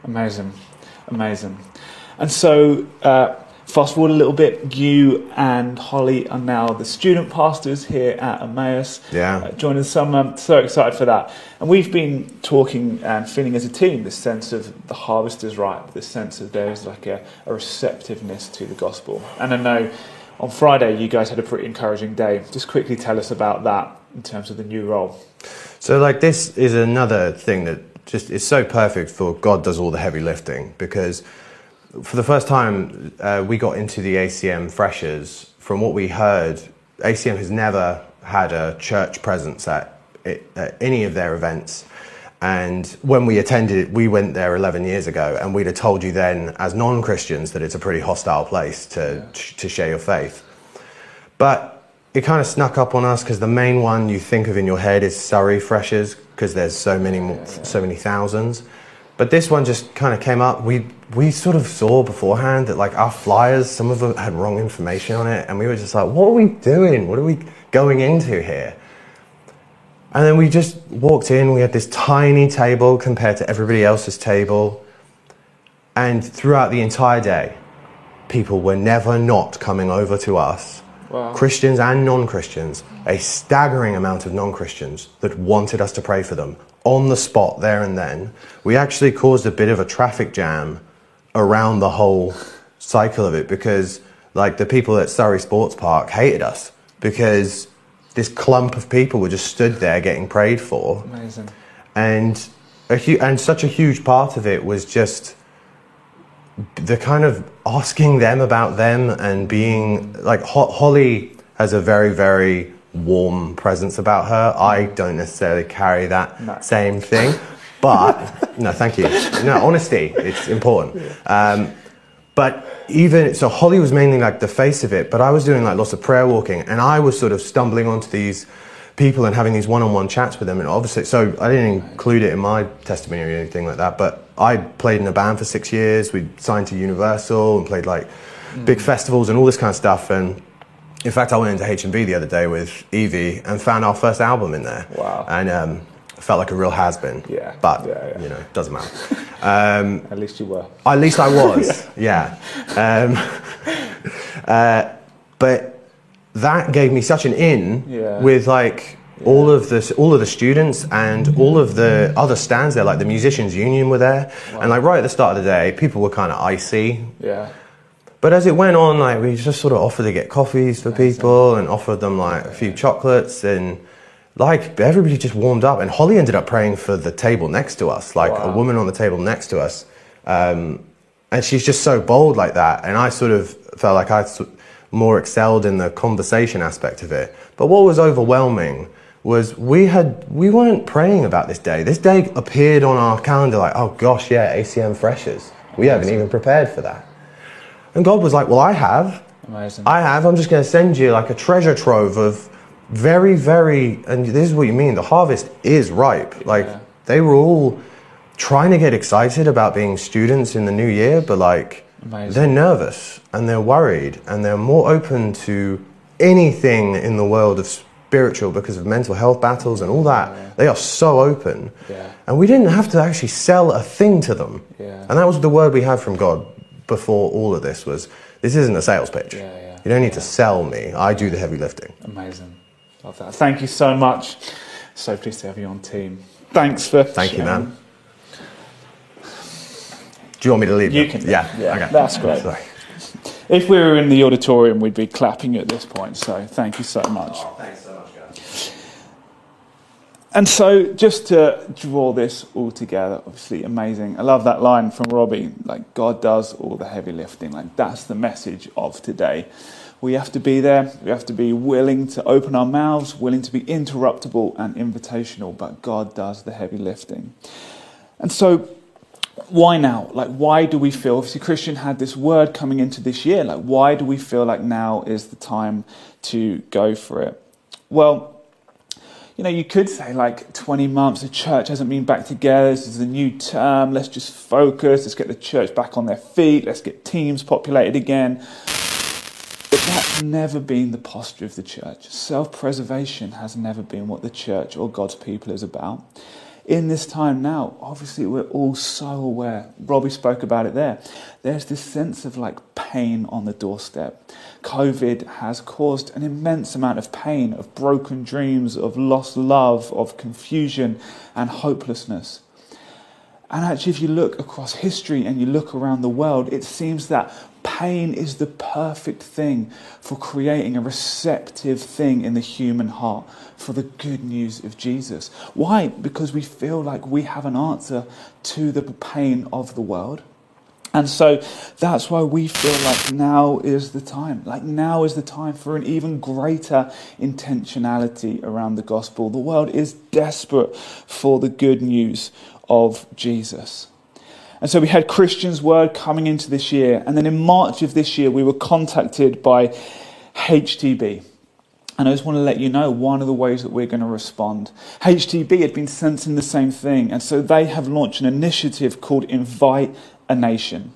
Amazing. 0.03 0.51
Amazing. 1.07 1.57
And 2.19 2.31
so, 2.31 2.85
uh, 3.01 3.35
fast 3.71 3.95
forward 3.95 4.11
a 4.11 4.15
little 4.15 4.33
bit, 4.33 4.75
you 4.75 5.31
and 5.37 5.79
Holly 5.79 6.27
are 6.27 6.37
now 6.37 6.67
the 6.67 6.83
student 6.83 7.29
pastors 7.29 7.85
here 7.85 8.17
at 8.19 8.41
Emmaus. 8.41 8.99
Yeah. 9.11 9.37
Uh, 9.37 9.51
joining 9.53 9.83
some. 9.83 10.13
I'm 10.13 10.37
so 10.37 10.57
excited 10.57 10.97
for 10.97 11.05
that. 11.05 11.33
And 11.59 11.69
we've 11.69 11.91
been 11.91 12.29
talking 12.41 13.01
and 13.03 13.29
feeling 13.29 13.55
as 13.55 13.63
a 13.63 13.69
team 13.69 14.03
this 14.03 14.15
sense 14.15 14.51
of 14.51 14.87
the 14.87 14.93
harvest 14.93 15.43
is 15.45 15.57
ripe, 15.57 15.93
this 15.93 16.05
sense 16.05 16.41
of 16.41 16.51
there's 16.51 16.85
like 16.85 17.07
a, 17.07 17.25
a 17.45 17.53
receptiveness 17.53 18.49
to 18.49 18.65
the 18.65 18.75
gospel. 18.75 19.23
And 19.39 19.53
I 19.53 19.57
know 19.57 19.91
on 20.41 20.49
Friday 20.49 21.01
you 21.01 21.07
guys 21.07 21.29
had 21.29 21.39
a 21.39 21.43
pretty 21.43 21.65
encouraging 21.65 22.13
day. 22.13 22.43
Just 22.51 22.67
quickly 22.67 22.97
tell 22.97 23.17
us 23.17 23.31
about 23.31 23.63
that 23.63 23.95
in 24.13 24.21
terms 24.21 24.49
of 24.49 24.57
the 24.57 24.65
new 24.65 24.85
role. 24.85 25.17
So, 25.79 25.97
like, 25.97 26.19
this 26.19 26.57
is 26.57 26.73
another 26.73 27.31
thing 27.31 27.63
that 27.63 28.05
just 28.05 28.29
is 28.29 28.45
so 28.45 28.65
perfect 28.65 29.09
for 29.09 29.33
God 29.33 29.63
does 29.63 29.79
all 29.79 29.91
the 29.91 29.99
heavy 29.99 30.19
lifting 30.19 30.73
because 30.77 31.23
for 32.03 32.15
the 32.15 32.23
first 32.23 32.47
time 32.47 33.13
uh, 33.19 33.43
we 33.45 33.57
got 33.57 33.77
into 33.77 34.01
the 34.01 34.15
ACM 34.15 34.71
freshers. 34.71 35.53
From 35.59 35.81
what 35.81 35.93
we 35.93 36.07
heard, 36.07 36.61
ACM 36.99 37.37
has 37.37 37.51
never 37.51 38.03
had 38.23 38.51
a 38.51 38.77
church 38.79 39.21
presence 39.21 39.67
at, 39.67 39.99
it, 40.23 40.49
at 40.55 40.77
any 40.81 41.03
of 41.03 41.13
their 41.13 41.35
events. 41.35 41.85
And 42.41 42.87
when 43.03 43.25
we 43.25 43.37
attended 43.37 43.93
we 43.93 44.07
went 44.07 44.33
there 44.33 44.55
11 44.55 44.83
years 44.85 45.05
ago, 45.07 45.37
and 45.39 45.53
we'd 45.53 45.67
have 45.67 45.75
told 45.75 46.03
you 46.03 46.11
then, 46.11 46.55
as 46.57 46.73
non 46.73 47.01
Christians, 47.01 47.51
that 47.51 47.61
it's 47.61 47.75
a 47.75 47.79
pretty 47.79 47.99
hostile 47.99 48.45
place 48.45 48.85
to, 48.87 49.27
to 49.33 49.69
share 49.69 49.89
your 49.89 49.99
faith. 49.99 50.43
But 51.37 51.83
it 52.13 52.21
kind 52.21 52.41
of 52.41 52.47
snuck 52.47 52.77
up 52.77 52.95
on 52.95 53.05
us 53.05 53.23
because 53.23 53.39
the 53.39 53.47
main 53.47 53.81
one 53.81 54.09
you 54.09 54.19
think 54.19 54.47
of 54.47 54.57
in 54.57 54.65
your 54.65 54.79
head 54.79 55.03
is 55.03 55.17
Surrey 55.19 55.59
freshers 55.59 56.15
because 56.15 56.53
there's 56.53 56.75
so 56.75 56.97
many 56.97 57.19
more, 57.19 57.45
so 57.45 57.79
many 57.79 57.95
thousands. 57.95 58.63
But 59.17 59.29
this 59.29 59.51
one 59.51 59.63
just 59.63 59.93
kind 59.93 60.13
of 60.13 60.19
came 60.19 60.41
up. 60.41 60.63
We 60.63 60.87
we 61.15 61.31
sort 61.31 61.55
of 61.55 61.67
saw 61.67 62.03
beforehand 62.03 62.67
that 62.67 62.77
like 62.77 62.97
our 62.97 63.11
flyers, 63.11 63.69
some 63.69 63.91
of 63.91 63.99
them 63.99 64.15
had 64.15 64.33
wrong 64.33 64.59
information 64.59 65.15
on 65.15 65.27
it, 65.27 65.45
and 65.49 65.57
we 65.59 65.67
were 65.67 65.75
just 65.75 65.95
like, 65.95 66.07
"What 66.07 66.27
are 66.27 66.33
we 66.33 66.45
doing? 66.45 67.07
What 67.07 67.19
are 67.19 67.23
we 67.23 67.39
going 67.71 67.99
into 67.99 68.41
here?" 68.41 68.73
And 70.13 70.25
then 70.25 70.37
we 70.37 70.49
just 70.49 70.77
walked 70.89 71.31
in. 71.31 71.53
We 71.53 71.61
had 71.61 71.73
this 71.73 71.87
tiny 71.87 72.49
table 72.49 72.97
compared 72.97 73.37
to 73.37 73.49
everybody 73.49 73.83
else's 73.83 74.17
table, 74.17 74.83
and 75.95 76.23
throughout 76.23 76.71
the 76.71 76.81
entire 76.81 77.21
day, 77.21 77.53
people 78.27 78.61
were 78.61 78.75
never 78.75 79.17
not 79.17 79.59
coming 79.59 79.89
over 79.89 80.17
to 80.19 80.37
us 80.37 80.81
Wow. 81.11 81.33
Christians 81.33 81.77
and 81.79 82.05
non 82.05 82.25
Christians, 82.25 82.85
a 83.05 83.17
staggering 83.17 83.97
amount 83.97 84.25
of 84.25 84.33
non 84.33 84.53
Christians 84.53 85.09
that 85.19 85.37
wanted 85.37 85.81
us 85.81 85.91
to 85.93 86.01
pray 86.01 86.23
for 86.23 86.35
them 86.35 86.55
on 86.85 87.09
the 87.09 87.17
spot 87.17 87.59
there 87.59 87.83
and 87.83 87.97
then. 87.97 88.33
We 88.63 88.77
actually 88.77 89.11
caused 89.11 89.45
a 89.45 89.51
bit 89.51 89.67
of 89.67 89.79
a 89.79 89.85
traffic 89.85 90.31
jam 90.31 90.79
around 91.35 91.79
the 91.79 91.89
whole 91.89 92.33
cycle 92.79 93.25
of 93.25 93.33
it 93.33 93.47
because, 93.47 94.01
like, 94.33 94.57
the 94.57 94.65
people 94.65 94.97
at 94.97 95.09
Surrey 95.09 95.39
Sports 95.39 95.75
Park 95.75 96.09
hated 96.09 96.41
us 96.41 96.71
because 96.99 97.67
this 98.15 98.27
clump 98.27 98.75
of 98.75 98.89
people 98.89 99.19
were 99.19 99.29
just 99.29 99.47
stood 99.47 99.75
there 99.75 100.01
getting 100.01 100.27
prayed 100.27 100.59
for 100.59 101.03
Amazing. 101.13 101.49
and 101.95 102.47
a 102.89 102.97
hu- 102.97 103.17
and 103.21 103.39
such 103.39 103.63
a 103.63 103.67
huge 103.67 104.03
part 104.03 104.35
of 104.35 104.45
it 104.45 104.65
was 104.65 104.83
just 104.83 105.35
the 106.75 106.97
kind 106.97 107.23
of 107.23 107.49
asking 107.65 108.19
them 108.19 108.41
about 108.41 108.75
them 108.75 109.09
and 109.11 109.47
being 109.47 110.11
like 110.21 110.41
Ho- 110.41 110.69
Holly 110.69 111.35
has 111.55 111.71
a 111.73 111.79
very 111.79 112.13
very 112.13 112.73
warm 112.93 113.55
presence 113.55 113.97
about 113.97 114.27
her. 114.27 114.53
I 114.57 114.85
don't 114.87 115.15
necessarily 115.15 115.63
carry 115.63 116.07
that 116.07 116.41
No. 116.43 116.57
same 116.61 116.99
thing, 116.99 117.33
but 117.81 118.57
no, 118.59 118.71
thank 118.71 118.97
you. 118.97 119.03
No, 119.43 119.59
honesty, 119.63 120.13
it's 120.17 120.47
important. 120.47 121.01
Um, 121.25 121.73
but 122.35 122.85
even 122.87 123.35
so, 123.35 123.49
Holly 123.49 123.79
was 123.79 123.91
mainly 123.91 124.17
like 124.17 124.39
the 124.39 124.47
face 124.47 124.83
of 124.83 124.93
it, 124.93 125.11
but 125.11 125.21
I 125.21 125.31
was 125.31 125.43
doing 125.43 125.63
like 125.63 125.77
lots 125.77 125.93
of 125.93 126.01
prayer 126.01 126.27
walking, 126.27 126.61
and 126.61 126.79
I 126.79 126.99
was 126.99 127.19
sort 127.19 127.31
of 127.31 127.41
stumbling 127.41 127.87
onto 127.87 128.09
these 128.09 128.45
people 128.95 129.25
and 129.25 129.35
having 129.35 129.53
these 129.53 129.67
one-on-one 129.67 130.07
chats 130.07 130.39
with 130.39 130.47
them. 130.47 130.59
And 130.59 130.67
obviously, 130.67 131.05
so 131.05 131.35
I 131.41 131.49
didn't 131.49 131.89
include 131.91 132.23
it 132.23 132.33
in 132.33 132.39
my 132.39 132.63
testimony 132.85 133.23
or 133.23 133.37
anything 133.37 133.65
like 133.65 133.77
that. 133.77 133.97
But 133.97 134.27
I 134.37 134.57
played 134.57 135.01
in 135.01 135.07
a 135.07 135.11
band 135.11 135.39
for 135.39 135.45
six 135.45 135.73
years. 135.73 136.13
We 136.13 136.27
signed 136.37 136.67
to 136.67 136.77
Universal 136.77 137.59
and 137.59 137.67
played 137.67 137.85
like 137.85 138.07
big 138.65 138.79
festivals 138.79 139.29
and 139.29 139.37
all 139.37 139.45
this 139.45 139.57
kind 139.57 139.69
of 139.69 139.75
stuff. 139.75 140.09
And 140.09 140.41
in 141.03 141.11
fact, 141.11 141.33
I 141.33 141.37
went 141.37 141.59
into 141.59 141.63
HMV 141.63 142.05
the 142.05 142.15
other 142.15 142.27
day 142.27 142.47
with 142.47 142.85
Evie 142.93 143.41
and 143.45 143.61
found 143.61 143.83
our 143.83 143.95
first 143.95 144.21
album 144.21 144.53
in 144.53 144.63
there. 144.63 144.87
Wow. 144.95 145.25
And 145.27 145.49
um, 145.49 145.81
felt 146.21 146.39
like 146.39 146.51
a 146.51 146.55
real 146.55 146.71
has-been. 146.71 147.23
Yeah. 147.29 147.53
But 147.61 147.85
Yeah, 147.85 147.93
yeah. 148.07 148.21
you 148.21 148.29
know, 148.29 148.37
it 148.37 148.53
doesn't 148.53 148.73
matter. 148.73 148.89
Um, 149.43 150.05
At 150.11 150.19
least 150.19 150.39
you 150.39 150.45
were. 150.45 150.65
at 150.85 150.99
least 150.99 151.19
I 151.19 151.27
was, 151.27 151.87
yeah. 151.97 152.37
Um, 152.77 153.17
uh, 154.47 154.89
but 155.39 155.79
that 156.33 156.71
gave 156.71 156.91
me 156.93 157.01
such 157.01 157.25
an 157.25 157.33
in 157.33 157.83
Yeah. 157.87 158.19
with 158.19 158.45
like 158.47 158.97
all 159.25 159.49
of 159.49 159.69
the 159.69 159.93
all 159.97 160.13
of 160.13 160.19
the 160.19 160.25
students 160.27 160.85
and 160.91 161.37
all 161.39 161.57
of 161.57 161.73
the 161.75 162.13
other 162.15 162.35
stands 162.35 162.75
there, 162.75 162.83
like 162.83 162.99
the 162.99 163.05
musicians 163.05 163.55
union 163.55 163.89
were 163.89 163.97
there, 163.97 164.31
and 164.59 164.69
like 164.69 164.83
right 164.83 164.97
at 164.99 165.03
the 165.03 165.09
start 165.09 165.37
of 165.37 165.43
the 165.43 165.49
day, 165.49 165.71
people 165.77 166.01
were 166.03 166.09
kind 166.09 166.31
of 166.31 166.39
icy. 166.39 167.03
Yeah. 167.19 167.49
But 168.21 168.33
as 168.33 168.45
it 168.45 168.55
went 168.55 168.77
on, 168.77 168.99
like 168.99 169.19
we 169.21 169.35
just 169.35 169.59
sort 169.59 169.73
of 169.73 169.79
offered 169.79 170.03
to 170.03 170.13
get 170.13 170.29
coffees 170.29 170.81
for 170.83 170.91
people 170.91 171.55
and 171.55 171.67
offered 171.67 171.99
them 171.99 172.19
like 172.19 172.45
a 172.45 172.51
few 172.53 172.71
chocolates 172.73 173.43
and 173.43 173.79
like 174.37 174.79
everybody 174.79 175.17
just 175.17 175.35
warmed 175.35 175.63
up. 175.63 175.79
And 175.79 175.89
Holly 175.89 176.17
ended 176.17 176.35
up 176.35 176.47
praying 176.47 176.77
for 176.77 176.97
the 176.97 177.11
table 177.11 177.47
next 177.47 177.75
to 177.75 177.89
us, 177.89 178.15
like 178.15 178.31
a 178.31 178.51
woman 178.51 178.75
on 178.75 178.85
the 178.85 178.93
table 178.93 179.17
next 179.17 179.47
to 179.47 179.59
us. 179.59 179.85
Um, 180.25 180.83
and 181.31 181.43
she's 181.43 181.65
just 181.65 181.83
so 181.83 182.01
bold 182.01 182.37
like 182.37 182.53
that. 182.55 182.85
And 182.85 182.97
I 182.97 183.09
sort 183.09 183.31
of 183.31 183.49
felt 183.77 183.95
like 183.95 184.11
I 184.11 184.25
more 184.91 185.17
excelled 185.17 185.65
in 185.65 185.77
the 185.77 185.89
conversation 185.89 186.61
aspect 186.61 187.01
of 187.01 187.11
it. 187.11 187.33
But 187.55 187.67
what 187.67 187.83
was 187.85 187.97
overwhelming 187.97 188.89
was 189.23 189.57
we 189.57 189.85
had 189.85 190.29
we 190.29 190.49
weren't 190.49 190.85
praying 190.85 191.25
about 191.25 191.47
this 191.47 191.59
day. 191.59 191.83
This 191.83 191.97
day 191.97 192.31
appeared 192.35 192.83
on 192.83 192.97
our 192.97 193.19
calendar 193.21 193.57
like, 193.57 193.73
oh 193.75 193.89
gosh, 193.97 194.29
yeah, 194.31 194.55
ACM 194.55 194.95
freshers. 194.95 195.51
We 195.77 195.87
haven't 195.87 196.09
even 196.09 196.27
prepared 196.27 196.69
for 196.69 196.81
that. 196.81 197.07
And 197.95 198.03
God 198.03 198.21
was 198.21 198.33
like, 198.33 198.47
well, 198.47 198.59
I 198.59 198.73
have. 198.73 199.23
Amazing. 199.47 199.85
I 199.87 200.01
have. 200.01 200.25
I'm 200.25 200.35
just 200.35 200.49
going 200.49 200.63
to 200.63 200.69
send 200.69 200.97
you 200.97 201.11
like 201.11 201.29
a 201.29 201.33
treasure 201.33 201.75
trove 201.75 202.17
of 202.17 202.49
very, 202.91 203.35
very, 203.35 203.99
and 204.07 204.25
this 204.25 204.49
is 204.49 204.53
what 204.53 204.67
you 204.67 204.73
mean. 204.73 204.95
The 204.95 205.01
harvest 205.01 205.49
is 205.63 205.91
ripe. 205.91 206.45
Like 206.45 206.65
Yeah. 206.65 206.79
they 207.05 207.21
were 207.21 207.33
all 207.35 207.79
trying 208.37 208.71
to 208.71 208.77
get 208.77 208.93
excited 208.93 209.47
about 209.47 209.73
being 209.73 209.97
students 209.97 210.55
in 210.55 210.65
the 210.65 210.71
new 210.71 210.87
year, 210.87 211.21
but 211.21 211.37
like 211.37 211.85
Amazing. 212.03 212.33
they're 212.33 212.47
nervous 212.65 213.19
and 213.33 213.47
they're 213.47 213.61
worried 213.61 214.19
and 214.27 214.43
they're 214.43 214.57
more 214.57 214.91
open 214.91 215.33
to 215.47 215.79
anything 216.19 216.95
in 216.95 217.17
the 217.17 217.25
world 217.25 217.59
of 217.59 217.67
spiritual 217.67 218.51
because 218.51 218.77
of 218.77 218.85
mental 218.85 219.15
health 219.15 219.39
battles 219.41 219.81
and 219.81 219.89
all 219.89 220.03
that. 220.03 220.57
They 220.57 220.67
are 220.67 220.75
so 220.75 221.21
open. 221.21 221.71
Yeah. 221.89 222.07
And 222.27 222.37
we 222.37 222.45
didn't 222.47 222.67
have 222.69 222.89
to 222.89 223.01
actually 223.01 223.29
sell 223.29 223.71
a 223.71 223.81
thing 223.81 224.21
to 224.21 224.35
them. 224.35 224.61
Yeah. 224.79 225.05
And 225.09 225.17
that 225.17 225.25
was 225.25 225.39
the 225.39 225.49
word 225.49 225.73
we 225.73 225.81
had 225.81 225.99
from 225.99 226.15
God 226.17 226.45
before 226.87 227.31
all 227.31 227.55
of 227.55 227.61
this 227.61 227.85
was 227.85 228.09
this 228.41 228.55
isn't 228.55 228.75
a 228.75 228.81
sales 228.81 229.09
pitch. 229.09 229.33
Yeah, 229.33 229.41
yeah. 229.43 229.79
You 229.85 229.89
don't 229.89 230.01
need 230.01 230.13
to 230.13 230.21
sell 230.21 230.63
me. 230.63 230.93
I 230.93 231.13
do 231.13 231.29
the 231.29 231.37
heavy 231.37 231.57
lifting. 231.57 231.93
Amazing. 232.03 232.53
Love 233.03 233.17
that. 233.17 233.33
Thank 233.35 233.61
you 233.61 233.67
so 233.67 233.95
much. 233.95 234.37
So 234.95 235.17
pleased 235.17 235.39
to 235.41 235.47
have 235.47 235.57
you 235.57 235.65
on 235.65 235.79
team. 235.79 236.23
Thanks 236.51 236.87
for. 236.87 237.03
Thank 237.03 237.37
you, 237.37 237.43
man. 237.43 237.77
Do 239.21 240.47
you 240.47 240.51
want 240.51 240.61
me 240.61 240.67
to 240.67 240.75
leave? 240.75 240.93
You 240.93 241.07
can. 241.07 241.21
Yeah. 241.21 241.47
Yeah, 241.57 241.75
okay. 241.75 241.89
that's 241.91 242.17
great. 242.17 242.41
Sorry. 242.41 242.61
If 243.49 243.69
we 243.69 243.77
were 243.77 243.97
in 243.97 244.09
the 244.09 244.23
auditorium, 244.23 244.79
we'd 244.79 244.93
be 244.93 245.07
clapping 245.07 245.57
at 245.57 245.67
this 245.67 245.85
point. 245.85 246.17
So 246.17 246.45
thank 246.45 246.77
you 246.77 246.83
so 246.83 247.01
much. 247.03 247.33
Oh, 247.35 247.55
thanks 247.57 247.81
so 247.81 247.93
much, 247.95 248.15
guys. 248.15 248.71
And 250.33 250.47
so, 250.47 250.93
just 250.93 251.27
to 251.27 251.69
draw 251.75 252.13
this 252.13 252.45
all 252.53 252.71
together, 252.71 253.21
obviously 253.25 253.63
amazing. 253.63 254.17
I 254.17 254.21
love 254.21 254.45
that 254.45 254.61
line 254.61 254.89
from 254.89 255.07
Robbie 255.09 255.51
like, 255.65 255.93
God 255.93 256.21
does 256.21 256.53
all 256.53 256.77
the 256.77 256.87
heavy 256.87 257.11
lifting. 257.11 257.51
Like, 257.51 257.75
that's 257.75 258.05
the 258.05 258.15
message 258.15 258.69
of 258.77 259.01
today. 259.01 259.47
We 260.01 260.13
have 260.13 260.31
to 260.31 260.39
be 260.39 260.59
there. 260.59 260.91
We 261.03 261.11
have 261.11 261.25
to 261.27 261.33
be 261.33 261.53
willing 261.53 262.07
to 262.07 262.23
open 262.23 262.55
our 262.55 262.65
mouths, 262.65 263.15
willing 263.15 263.43
to 263.43 263.51
be 263.51 263.61
interruptible 263.61 264.55
and 264.57 264.75
invitational, 264.75 265.55
but 265.55 265.83
God 265.83 266.15
does 266.15 266.41
the 266.43 266.51
heavy 266.51 266.77
lifting. 266.77 267.35
And 268.17 268.31
so, 268.31 268.67
why 269.49 269.77
now? 269.77 270.09
Like, 270.13 270.29
why 270.29 270.65
do 270.65 270.79
we 270.79 270.89
feel? 270.89 271.17
Obviously, 271.17 271.39
Christian 271.41 271.75
had 271.75 271.99
this 271.99 272.17
word 272.17 272.53
coming 272.53 272.79
into 272.79 272.99
this 272.99 273.25
year. 273.25 273.43
Like, 273.43 273.61
why 273.61 273.93
do 273.93 274.03
we 274.03 274.17
feel 274.17 274.43
like 274.43 274.61
now 274.61 275.03
is 275.03 275.27
the 275.27 275.35
time 275.35 275.85
to 276.23 276.59
go 276.71 276.95
for 276.95 277.21
it? 277.21 277.41
Well, 277.89 278.41
you 279.37 279.43
know, 279.43 279.49
you 279.49 279.63
could 279.63 279.89
say 279.89 280.13
like 280.13 280.53
20 280.53 280.87
months, 280.87 281.21
the 281.21 281.29
church 281.29 281.67
hasn't 281.69 281.89
been 281.89 282.05
back 282.05 282.25
together. 282.25 282.71
This 282.71 282.87
is 282.87 282.99
a 282.99 283.05
new 283.05 283.31
term. 283.31 283.93
Let's 283.93 284.07
just 284.07 284.33
focus. 284.33 285.01
Let's 285.01 285.15
get 285.15 285.27
the 285.27 285.35
church 285.35 285.73
back 285.73 285.97
on 285.97 286.05
their 286.05 286.17
feet. 286.17 286.65
Let's 286.65 286.81
get 286.81 287.05
teams 287.05 287.41
populated 287.41 287.95
again. 287.95 288.45
But 289.71 289.79
that's 289.87 290.21
never 290.21 290.59
been 290.59 290.91
the 290.91 290.97
posture 290.97 291.45
of 291.45 291.55
the 291.55 291.63
church. 291.63 292.09
Self 292.09 292.51
preservation 292.51 293.31
has 293.31 293.55
never 293.55 293.81
been 293.81 294.07
what 294.07 294.21
the 294.21 294.29
church 294.29 294.75
or 294.75 294.89
God's 294.89 295.15
people 295.15 295.53
is 295.53 295.63
about. 295.63 296.03
In 296.65 296.89
this 296.89 297.05
time 297.05 297.41
now, 297.41 297.75
obviously, 297.81 298.25
we're 298.25 298.43
all 298.43 298.75
so 298.75 299.07
aware. 299.07 299.73
Robbie 299.79 300.09
spoke 300.09 300.43
about 300.43 300.65
it 300.65 300.73
there. 300.73 301.01
There's 301.41 301.65
this 301.65 301.79
sense 301.79 302.23
of 302.25 302.37
like 302.37 302.75
pain 302.75 303.25
on 303.29 303.45
the 303.45 303.53
doorstep. 303.53 304.31
COVID 304.61 305.25
has 305.37 305.61
caused 305.61 306.15
an 306.15 306.21
immense 306.21 306.75
amount 306.75 306.99
of 306.99 307.11
pain, 307.11 307.53
of 307.53 307.73
broken 307.73 308.23
dreams, 308.23 308.77
of 308.77 308.95
lost 308.97 309.37
love, 309.37 309.91
of 309.93 310.17
confusion 310.17 310.99
and 311.33 311.49
hopelessness. 311.49 312.41
And 313.49 313.65
actually, 313.65 313.91
if 313.91 314.01
you 314.01 314.07
look 314.07 314.39
across 314.39 314.75
history 314.75 315.25
and 315.25 315.39
you 315.39 315.45
look 315.45 315.73
around 315.73 316.01
the 316.01 316.09
world, 316.09 316.53
it 316.53 316.63
seems 316.63 317.07
that 317.07 317.33
pain 317.81 318.13
is 318.13 318.35
the 318.35 318.45
perfect 318.45 319.23
thing 319.23 319.71
for 320.01 320.15
creating 320.15 320.77
a 320.77 320.81
receptive 320.81 321.81
thing 321.81 322.23
in 322.23 322.35
the 322.35 322.39
human 322.39 322.87
heart 322.87 323.27
for 323.57 323.73
the 323.73 323.81
good 323.81 324.23
news 324.23 324.63
of 324.63 324.77
Jesus. 324.77 325.29
Why? 325.55 325.87
Because 325.87 326.31
we 326.31 326.41
feel 326.41 326.83
like 326.83 327.07
we 327.07 327.23
have 327.23 327.43
an 327.43 327.55
answer 327.55 328.05
to 328.43 328.71
the 328.71 328.83
pain 328.83 329.47
of 329.51 329.73
the 329.73 329.81
world. 329.81 330.21
And 330.93 331.09
so 331.09 331.41
that's 331.79 332.11
why 332.11 332.21
we 332.21 332.47
feel 332.47 332.77
like 332.83 333.11
now 333.11 333.59
is 333.63 333.93
the 333.93 334.01
time. 334.01 334.43
Like 334.45 334.61
now 334.61 335.03
is 335.03 335.15
the 335.15 335.23
time 335.23 335.53
for 335.53 335.75
an 335.75 335.83
even 335.83 336.19
greater 336.19 336.91
intentionality 337.19 338.43
around 338.43 338.75
the 338.75 338.83
gospel. 338.83 339.31
The 339.31 339.39
world 339.39 339.69
is 339.69 339.93
desperate 339.93 340.75
for 340.75 341.39
the 341.39 341.49
good 341.49 341.81
news 341.81 342.31
of 342.69 343.07
Jesus. 343.15 343.87
And 344.61 344.69
so 344.69 344.79
we 344.79 344.87
had 344.87 345.07
Christian's 345.07 345.61
word 345.61 345.95
coming 345.95 346.27
into 346.27 346.49
this 346.49 346.71
year. 346.71 347.03
And 347.05 347.17
then 347.17 347.25
in 347.25 347.39
March 347.39 347.81
of 347.81 347.95
this 347.95 348.17
year, 348.19 348.29
we 348.29 348.43
were 348.43 348.53
contacted 348.53 349.41
by 349.41 349.69
HTB. 350.35 351.23
And 351.97 352.07
I 352.07 352.13
just 352.13 352.25
want 352.25 352.35
to 352.35 352.41
let 352.41 352.59
you 352.59 352.69
know 352.69 352.89
one 352.89 353.21
of 353.21 353.27
the 353.27 353.33
ways 353.33 353.63
that 353.63 353.71
we're 353.71 353.87
going 353.87 353.99
to 353.99 354.05
respond. 354.05 354.71
HTB 355.01 355.61
had 355.61 355.73
been 355.73 355.87
sensing 355.87 356.35
the 356.35 356.41
same 356.41 356.71
thing, 356.71 357.11
and 357.11 357.21
so 357.21 357.41
they 357.41 357.65
have 357.65 357.87
launched 357.87 358.21
an 358.21 358.27
initiative 358.27 359.01
called 359.01 359.25
Invite 359.25 359.95
a 360.29 360.35
Nation. 360.35 360.93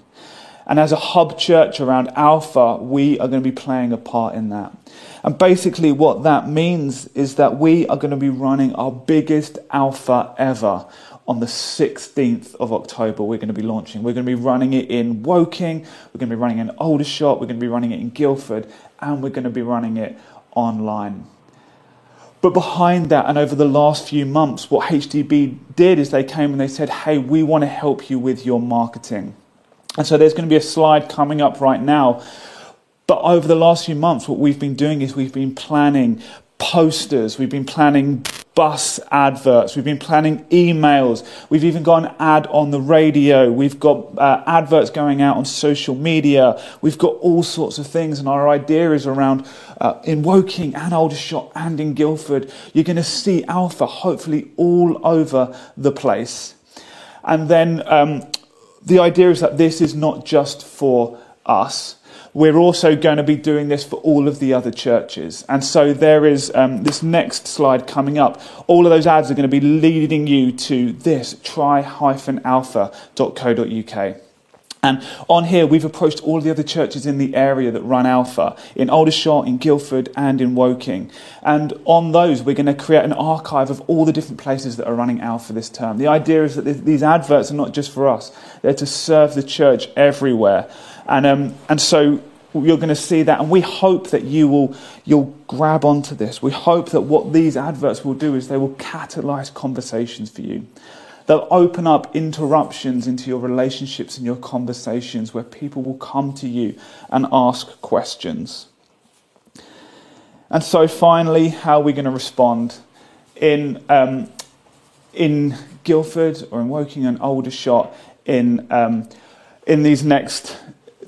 And 0.65 0.79
as 0.79 0.91
a 0.91 0.95
hub 0.95 1.37
church 1.37 1.79
around 1.79 2.09
Alpha, 2.15 2.77
we 2.77 3.19
are 3.19 3.27
going 3.27 3.43
to 3.43 3.47
be 3.47 3.55
playing 3.55 3.93
a 3.93 3.97
part 3.97 4.33
in 4.33 4.49
that. 4.49 4.75
And 5.23 5.37
basically, 5.37 5.91
what 5.91 6.23
that 6.23 6.49
means 6.49 7.05
is 7.07 7.35
that 7.35 7.59
we 7.59 7.85
are 7.87 7.97
going 7.97 8.11
to 8.11 8.17
be 8.17 8.29
running 8.29 8.73
our 8.73 8.91
biggest 8.91 9.59
Alpha 9.71 10.33
ever 10.39 10.87
on 11.27 11.39
the 11.39 11.45
16th 11.45 12.55
of 12.55 12.71
October. 12.71 13.23
We're 13.23 13.37
going 13.37 13.47
to 13.47 13.53
be 13.53 13.63
launching. 13.63 14.03
We're 14.03 14.13
going 14.13 14.25
to 14.25 14.35
be 14.35 14.41
running 14.41 14.73
it 14.73 14.91
in 14.91 15.23
Woking, 15.23 15.81
we're 15.81 16.19
going 16.19 16.29
to 16.29 16.35
be 16.35 16.39
running 16.39 16.59
it 16.59 16.61
in 16.61 16.69
Aldershot, 16.71 17.39
we're 17.39 17.47
going 17.47 17.59
to 17.59 17.63
be 17.63 17.67
running 17.67 17.91
it 17.91 17.99
in 17.99 18.09
Guildford, 18.09 18.67
and 18.99 19.23
we're 19.23 19.29
going 19.29 19.43
to 19.43 19.49
be 19.49 19.61
running 19.61 19.97
it 19.97 20.17
online. 20.55 21.27
But 22.41 22.53
behind 22.53 23.09
that, 23.09 23.25
and 23.25 23.39
over 23.39 23.55
the 23.55 23.65
last 23.65 24.09
few 24.09 24.23
months, 24.23 24.69
what 24.69 24.89
HTB 24.89 25.57
did 25.75 25.97
is 25.97 26.11
they 26.11 26.23
came 26.23 26.51
and 26.51 26.61
they 26.61 26.67
said, 26.67 26.89
Hey, 26.91 27.17
we 27.17 27.41
want 27.41 27.63
to 27.63 27.67
help 27.67 28.07
you 28.07 28.19
with 28.19 28.45
your 28.45 28.61
marketing. 28.61 29.35
And 29.97 30.05
so 30.05 30.15
there's 30.17 30.33
going 30.33 30.47
to 30.47 30.49
be 30.49 30.57
a 30.57 30.61
slide 30.61 31.09
coming 31.09 31.41
up 31.41 31.59
right 31.59 31.81
now. 31.81 32.21
But 33.07 33.21
over 33.21 33.47
the 33.47 33.55
last 33.55 33.85
few 33.85 33.95
months, 33.95 34.27
what 34.27 34.37
we've 34.37 34.59
been 34.59 34.75
doing 34.75 35.01
is 35.01 35.15
we've 35.15 35.33
been 35.33 35.55
planning 35.55 36.21
posters, 36.59 37.39
we've 37.39 37.49
been 37.49 37.65
planning 37.65 38.25
bus 38.55 39.01
adverts, 39.11 39.75
we've 39.75 39.83
been 39.83 39.99
planning 39.99 40.45
emails, 40.45 41.27
we've 41.49 41.65
even 41.65 41.83
got 41.83 42.05
an 42.05 42.15
ad 42.19 42.47
on 42.47 42.71
the 42.71 42.79
radio, 42.79 43.51
we've 43.51 43.79
got 43.79 44.17
uh, 44.17 44.43
adverts 44.47 44.89
going 44.89 45.21
out 45.21 45.35
on 45.35 45.43
social 45.43 45.93
media, 45.93 46.59
we've 46.81 46.97
got 46.97 47.13
all 47.15 47.43
sorts 47.43 47.77
of 47.77 47.85
things. 47.85 48.17
And 48.17 48.29
our 48.29 48.47
idea 48.47 48.93
is 48.93 49.05
around 49.05 49.45
uh, 49.81 49.99
in 50.05 50.23
Woking 50.23 50.73
and 50.73 50.93
Aldershot 50.93 51.51
and 51.53 51.79
in 51.81 51.93
Guildford, 51.93 52.51
you're 52.73 52.85
going 52.85 52.95
to 52.95 53.03
see 53.03 53.43
Alpha 53.43 53.85
hopefully 53.85 54.51
all 54.55 55.05
over 55.05 55.57
the 55.75 55.91
place. 55.91 56.55
And 57.25 57.49
then 57.49 57.83
um, 57.85 58.23
the 58.81 58.99
idea 58.99 59.31
is 59.31 59.41
that 59.41 59.57
this 59.57 59.81
is 59.81 59.93
not 59.93 60.25
just 60.25 60.65
for 60.65 61.19
us. 61.45 61.97
We're 62.35 62.57
also 62.57 62.95
going 62.97 63.15
to 63.15 63.23
be 63.23 63.37
doing 63.37 63.69
this 63.69 63.85
for 63.85 63.95
all 64.01 64.27
of 64.27 64.39
the 64.39 64.53
other 64.53 64.69
churches. 64.69 65.45
And 65.47 65.63
so 65.63 65.93
there 65.93 66.25
is 66.25 66.51
um, 66.53 66.83
this 66.83 67.01
next 67.01 67.47
slide 67.47 67.87
coming 67.87 68.17
up. 68.17 68.41
All 68.67 68.85
of 68.85 68.89
those 68.89 69.07
ads 69.07 69.31
are 69.31 69.35
going 69.35 69.49
to 69.49 69.59
be 69.59 69.61
leading 69.61 70.27
you 70.27 70.51
to 70.51 70.91
this 70.91 71.39
try-alpha.co.uk. 71.41 74.21
And 74.83 75.01
on 75.29 75.45
here, 75.45 75.65
we've 75.65 75.85
approached 75.85 76.21
all 76.23 76.41
the 76.41 76.51
other 76.51 76.61
churches 76.61 77.05
in 77.05 77.17
the 77.17 77.33
area 77.35 77.71
that 77.71 77.81
run 77.81 78.05
Alpha, 78.05 78.57
in 78.75 78.89
Aldershot, 78.89 79.47
in 79.47 79.57
Guildford, 79.57 80.09
and 80.17 80.41
in 80.41 80.55
Woking. 80.55 81.09
And 81.41 81.73
on 81.85 82.11
those, 82.11 82.43
we're 82.43 82.53
going 82.53 82.65
to 82.67 82.73
create 82.73 83.05
an 83.05 83.13
archive 83.13 83.69
of 83.69 83.79
all 83.87 84.03
the 84.03 84.11
different 84.11 84.39
places 84.39 84.75
that 84.75 84.87
are 84.87 84.93
running 84.93 85.21
Alpha 85.21 85.53
this 85.53 85.69
term. 85.69 85.97
The 85.97 86.07
idea 86.07 86.43
is 86.43 86.57
that 86.57 86.63
these 86.63 87.01
adverts 87.01 87.49
are 87.49 87.55
not 87.55 87.73
just 87.73 87.91
for 87.91 88.09
us, 88.09 88.33
they're 88.61 88.73
to 88.75 88.85
serve 88.85 89.35
the 89.35 89.43
church 89.43 89.87
everywhere. 89.95 90.69
And, 91.07 91.25
um, 91.25 91.55
and 91.69 91.79
so 91.79 92.21
you're 92.53 92.77
going 92.77 92.89
to 92.89 92.95
see 92.95 93.23
that, 93.23 93.39
and 93.39 93.49
we 93.49 93.61
hope 93.61 94.09
that 94.11 94.23
you 94.23 94.47
will 94.47 94.75
you'll 95.03 95.35
grab 95.47 95.83
onto 95.83 96.15
this. 96.15 96.41
We 96.41 96.51
hope 96.51 96.89
that 96.91 97.01
what 97.01 97.33
these 97.33 97.57
adverts 97.57 98.05
will 98.05 98.13
do 98.13 98.35
is 98.35 98.47
they 98.47 98.57
will 98.57 98.75
catalyze 98.75 99.53
conversations 99.53 100.29
for 100.29 100.41
you. 100.41 100.65
They'll 101.27 101.47
open 101.49 101.87
up 101.87 102.15
interruptions 102.15 103.07
into 103.07 103.29
your 103.29 103.39
relationships 103.39 104.17
and 104.17 104.25
your 104.25 104.35
conversations 104.35 105.33
where 105.33 105.43
people 105.43 105.81
will 105.81 105.97
come 105.97 106.33
to 106.35 106.47
you 106.47 106.77
and 107.09 107.25
ask 107.31 107.81
questions. 107.81 108.67
And 110.49 110.63
so, 110.63 110.87
finally, 110.87 111.49
how 111.49 111.79
are 111.79 111.83
we 111.83 111.93
going 111.93 112.05
to 112.05 112.11
respond? 112.11 112.77
In, 113.35 113.83
um, 113.89 114.29
in 115.13 115.57
Guildford 115.83 116.47
or 116.51 116.61
in 116.61 116.69
Woking 116.69 117.05
and 117.05 117.19
Aldershot, 117.19 117.93
in, 118.25 118.71
um, 118.71 119.09
in 119.65 119.83
these 119.83 120.03
next 120.03 120.57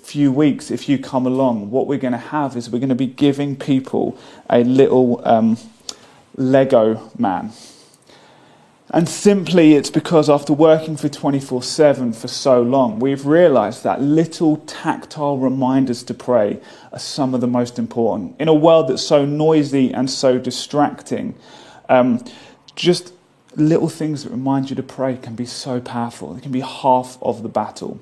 few 0.08 0.32
weeks, 0.32 0.72
if 0.72 0.88
you 0.88 0.98
come 0.98 1.28
along, 1.28 1.70
what 1.70 1.86
we're 1.86 1.98
going 1.98 2.14
to 2.14 2.18
have 2.18 2.56
is 2.56 2.70
we're 2.70 2.80
going 2.80 2.88
to 2.88 2.96
be 2.96 3.08
giving 3.08 3.58
people 3.58 4.18
a 4.50 4.64
little 4.64 5.22
um, 5.28 5.58
Lego 6.38 7.12
man. 7.18 7.52
And 8.90 9.10
simply, 9.10 9.74
it's 9.74 9.90
because 9.90 10.30
after 10.30 10.54
working 10.54 10.96
for 10.96 11.10
24 11.10 11.62
7 11.62 12.14
for 12.14 12.30
so 12.30 12.62
long, 12.62 13.00
we've 13.00 13.26
realized 13.26 13.84
that 13.84 14.02
little 14.02 14.58
tactile 14.66 15.40
reminders 15.40 16.04
to 16.04 16.14
pray 16.14 16.62
are 16.94 17.00
some 17.00 17.36
of 17.36 17.42
the 17.42 17.48
most 17.48 17.78
important. 17.78 18.40
In 18.40 18.48
a 18.48 18.54
world 18.54 18.88
that's 18.88 19.06
so 19.06 19.26
noisy 19.26 19.94
and 19.94 20.10
so 20.10 20.38
distracting, 20.38 21.36
um, 21.90 22.24
just 22.78 23.12
little 23.58 23.90
things 23.90 24.24
that 24.24 24.30
remind 24.30 24.70
you 24.70 24.76
to 24.78 24.84
pray 24.84 25.18
can 25.18 25.36
be 25.36 25.46
so 25.46 25.82
powerful. 25.82 26.34
They 26.34 26.40
can 26.40 26.54
be 26.54 26.62
half 26.62 27.18
of 27.22 27.44
the 27.44 27.50
battle. 27.50 28.00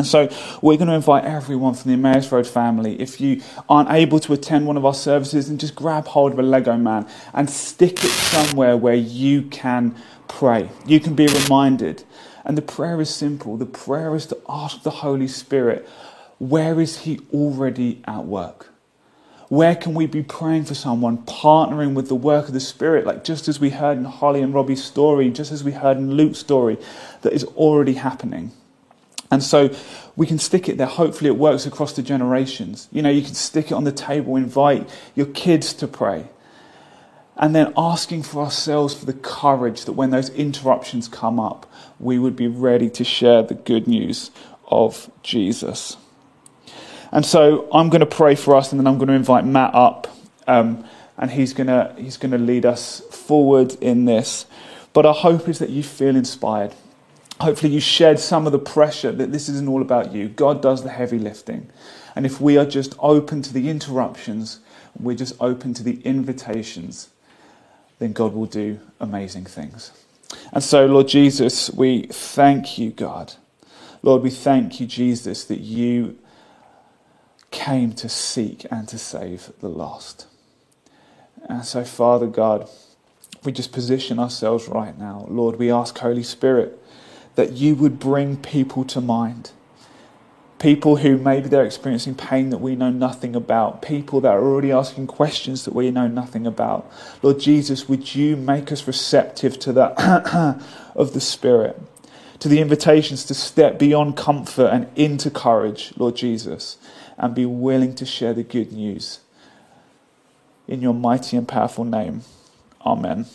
And 0.00 0.06
so 0.06 0.30
we're 0.62 0.78
going 0.78 0.88
to 0.88 0.94
invite 0.94 1.26
everyone 1.26 1.74
from 1.74 1.90
the 1.90 1.92
Emmaus 1.92 2.32
Road 2.32 2.46
family, 2.46 2.98
if 3.02 3.20
you 3.20 3.42
aren't 3.68 3.90
able 3.90 4.18
to 4.20 4.32
attend 4.32 4.66
one 4.66 4.78
of 4.78 4.86
our 4.86 4.94
services, 4.94 5.50
and 5.50 5.60
just 5.60 5.74
grab 5.74 6.06
hold 6.06 6.32
of 6.32 6.38
a 6.38 6.42
Lego 6.42 6.78
man 6.78 7.06
and 7.34 7.50
stick 7.50 8.02
it 8.02 8.08
somewhere 8.08 8.78
where 8.78 8.94
you 8.94 9.42
can 9.42 9.94
pray. 10.26 10.70
You 10.86 11.00
can 11.00 11.14
be 11.14 11.26
reminded. 11.26 12.04
And 12.46 12.56
the 12.56 12.62
prayer 12.62 12.98
is 13.02 13.14
simple. 13.14 13.58
The 13.58 13.66
prayer 13.66 14.16
is 14.16 14.24
to 14.28 14.38
ask 14.48 14.84
the 14.84 14.90
Holy 14.90 15.28
Spirit, 15.28 15.86
where 16.38 16.80
is 16.80 17.00
he 17.00 17.20
already 17.30 18.02
at 18.06 18.24
work? 18.24 18.72
Where 19.50 19.76
can 19.76 19.92
we 19.92 20.06
be 20.06 20.22
praying 20.22 20.64
for 20.64 20.74
someone, 20.74 21.18
partnering 21.26 21.92
with 21.92 22.08
the 22.08 22.14
work 22.14 22.48
of 22.48 22.54
the 22.54 22.60
Spirit, 22.60 23.04
like 23.04 23.22
just 23.22 23.48
as 23.48 23.60
we 23.60 23.68
heard 23.68 23.98
in 23.98 24.04
Holly 24.04 24.40
and 24.40 24.54
Robbie's 24.54 24.82
story, 24.82 25.28
just 25.28 25.52
as 25.52 25.62
we 25.62 25.72
heard 25.72 25.98
in 25.98 26.14
Luke's 26.14 26.38
story, 26.38 26.78
that 27.20 27.34
is 27.34 27.44
already 27.44 27.92
happening? 27.92 28.52
And 29.30 29.42
so 29.42 29.70
we 30.16 30.26
can 30.26 30.38
stick 30.38 30.68
it 30.68 30.76
there. 30.76 30.86
Hopefully, 30.86 31.30
it 31.30 31.36
works 31.36 31.66
across 31.66 31.92
the 31.92 32.02
generations. 32.02 32.88
You 32.90 33.02
know, 33.02 33.10
you 33.10 33.22
can 33.22 33.34
stick 33.34 33.66
it 33.66 33.74
on 33.74 33.84
the 33.84 33.92
table, 33.92 34.36
invite 34.36 34.88
your 35.14 35.26
kids 35.26 35.72
to 35.74 35.86
pray. 35.86 36.26
And 37.36 37.54
then 37.54 37.72
asking 37.76 38.24
for 38.24 38.42
ourselves 38.42 38.92
for 38.92 39.06
the 39.06 39.14
courage 39.14 39.86
that 39.86 39.92
when 39.92 40.10
those 40.10 40.28
interruptions 40.30 41.08
come 41.08 41.40
up, 41.40 41.70
we 41.98 42.18
would 42.18 42.36
be 42.36 42.48
ready 42.48 42.90
to 42.90 43.04
share 43.04 43.42
the 43.42 43.54
good 43.54 43.86
news 43.86 44.30
of 44.66 45.10
Jesus. 45.22 45.96
And 47.12 47.24
so 47.24 47.68
I'm 47.72 47.88
going 47.88 48.00
to 48.00 48.06
pray 48.06 48.34
for 48.34 48.54
us, 48.56 48.72
and 48.72 48.80
then 48.80 48.86
I'm 48.86 48.98
going 48.98 49.08
to 49.08 49.14
invite 49.14 49.44
Matt 49.44 49.74
up, 49.74 50.06
um, 50.46 50.84
and 51.16 51.30
he's 51.30 51.52
going 51.52 51.66
to 51.68 51.94
he's 51.96 52.16
going 52.16 52.32
to 52.32 52.38
lead 52.38 52.66
us 52.66 53.00
forward 53.10 53.74
in 53.80 54.04
this. 54.04 54.46
But 54.92 55.06
our 55.06 55.14
hope 55.14 55.48
is 55.48 55.60
that 55.60 55.70
you 55.70 55.82
feel 55.82 56.16
inspired 56.16 56.74
hopefully 57.40 57.72
you 57.72 57.80
shed 57.80 58.18
some 58.20 58.46
of 58.46 58.52
the 58.52 58.58
pressure 58.58 59.12
that 59.12 59.32
this 59.32 59.48
isn't 59.48 59.68
all 59.68 59.82
about 59.82 60.12
you. 60.12 60.28
God 60.28 60.60
does 60.60 60.82
the 60.82 60.90
heavy 60.90 61.18
lifting. 61.18 61.70
And 62.14 62.26
if 62.26 62.40
we 62.40 62.58
are 62.58 62.66
just 62.66 62.94
open 62.98 63.42
to 63.42 63.52
the 63.52 63.68
interruptions, 63.68 64.60
we're 64.98 65.16
just 65.16 65.34
open 65.40 65.74
to 65.74 65.82
the 65.82 66.00
invitations, 66.02 67.10
then 67.98 68.12
God 68.12 68.34
will 68.34 68.46
do 68.46 68.80
amazing 68.98 69.44
things. 69.44 69.92
And 70.52 70.62
so, 70.62 70.86
Lord 70.86 71.08
Jesus, 71.08 71.70
we 71.70 72.02
thank 72.06 72.78
you, 72.78 72.90
God. 72.90 73.34
Lord, 74.02 74.22
we 74.22 74.30
thank 74.30 74.80
you, 74.80 74.86
Jesus, 74.86 75.44
that 75.44 75.60
you 75.60 76.18
came 77.50 77.92
to 77.94 78.08
seek 78.08 78.66
and 78.70 78.88
to 78.88 78.98
save 78.98 79.50
the 79.60 79.68
lost. 79.68 80.26
And 81.48 81.64
so, 81.64 81.84
Father 81.84 82.26
God, 82.26 82.68
we 83.44 83.52
just 83.52 83.72
position 83.72 84.18
ourselves 84.18 84.68
right 84.68 84.96
now. 84.98 85.26
Lord, 85.28 85.56
we 85.56 85.70
ask, 85.70 85.98
Holy 85.98 86.22
Spirit, 86.22 86.79
that 87.34 87.52
you 87.52 87.74
would 87.74 87.98
bring 87.98 88.36
people 88.36 88.84
to 88.84 89.00
mind. 89.00 89.50
People 90.58 90.96
who 90.96 91.16
maybe 91.16 91.48
they're 91.48 91.64
experiencing 91.64 92.14
pain 92.14 92.50
that 92.50 92.58
we 92.58 92.76
know 92.76 92.90
nothing 92.90 93.34
about. 93.34 93.80
People 93.80 94.20
that 94.20 94.32
are 94.32 94.44
already 94.44 94.70
asking 94.70 95.06
questions 95.06 95.64
that 95.64 95.74
we 95.74 95.90
know 95.90 96.06
nothing 96.06 96.46
about. 96.46 96.90
Lord 97.22 97.40
Jesus, 97.40 97.88
would 97.88 98.14
you 98.14 98.36
make 98.36 98.70
us 98.70 98.86
receptive 98.86 99.58
to 99.60 99.72
that 99.72 100.62
of 100.94 101.14
the 101.14 101.20
Spirit? 101.20 101.80
To 102.40 102.48
the 102.48 102.60
invitations 102.60 103.24
to 103.24 103.34
step 103.34 103.78
beyond 103.78 104.16
comfort 104.16 104.66
and 104.66 104.88
into 104.96 105.30
courage, 105.30 105.94
Lord 105.96 106.16
Jesus, 106.16 106.76
and 107.16 107.34
be 107.34 107.46
willing 107.46 107.94
to 107.94 108.04
share 108.04 108.34
the 108.34 108.42
good 108.42 108.72
news. 108.72 109.20
In 110.68 110.82
your 110.82 110.94
mighty 110.94 111.36
and 111.38 111.48
powerful 111.48 111.84
name. 111.84 112.22
Amen. 112.84 113.26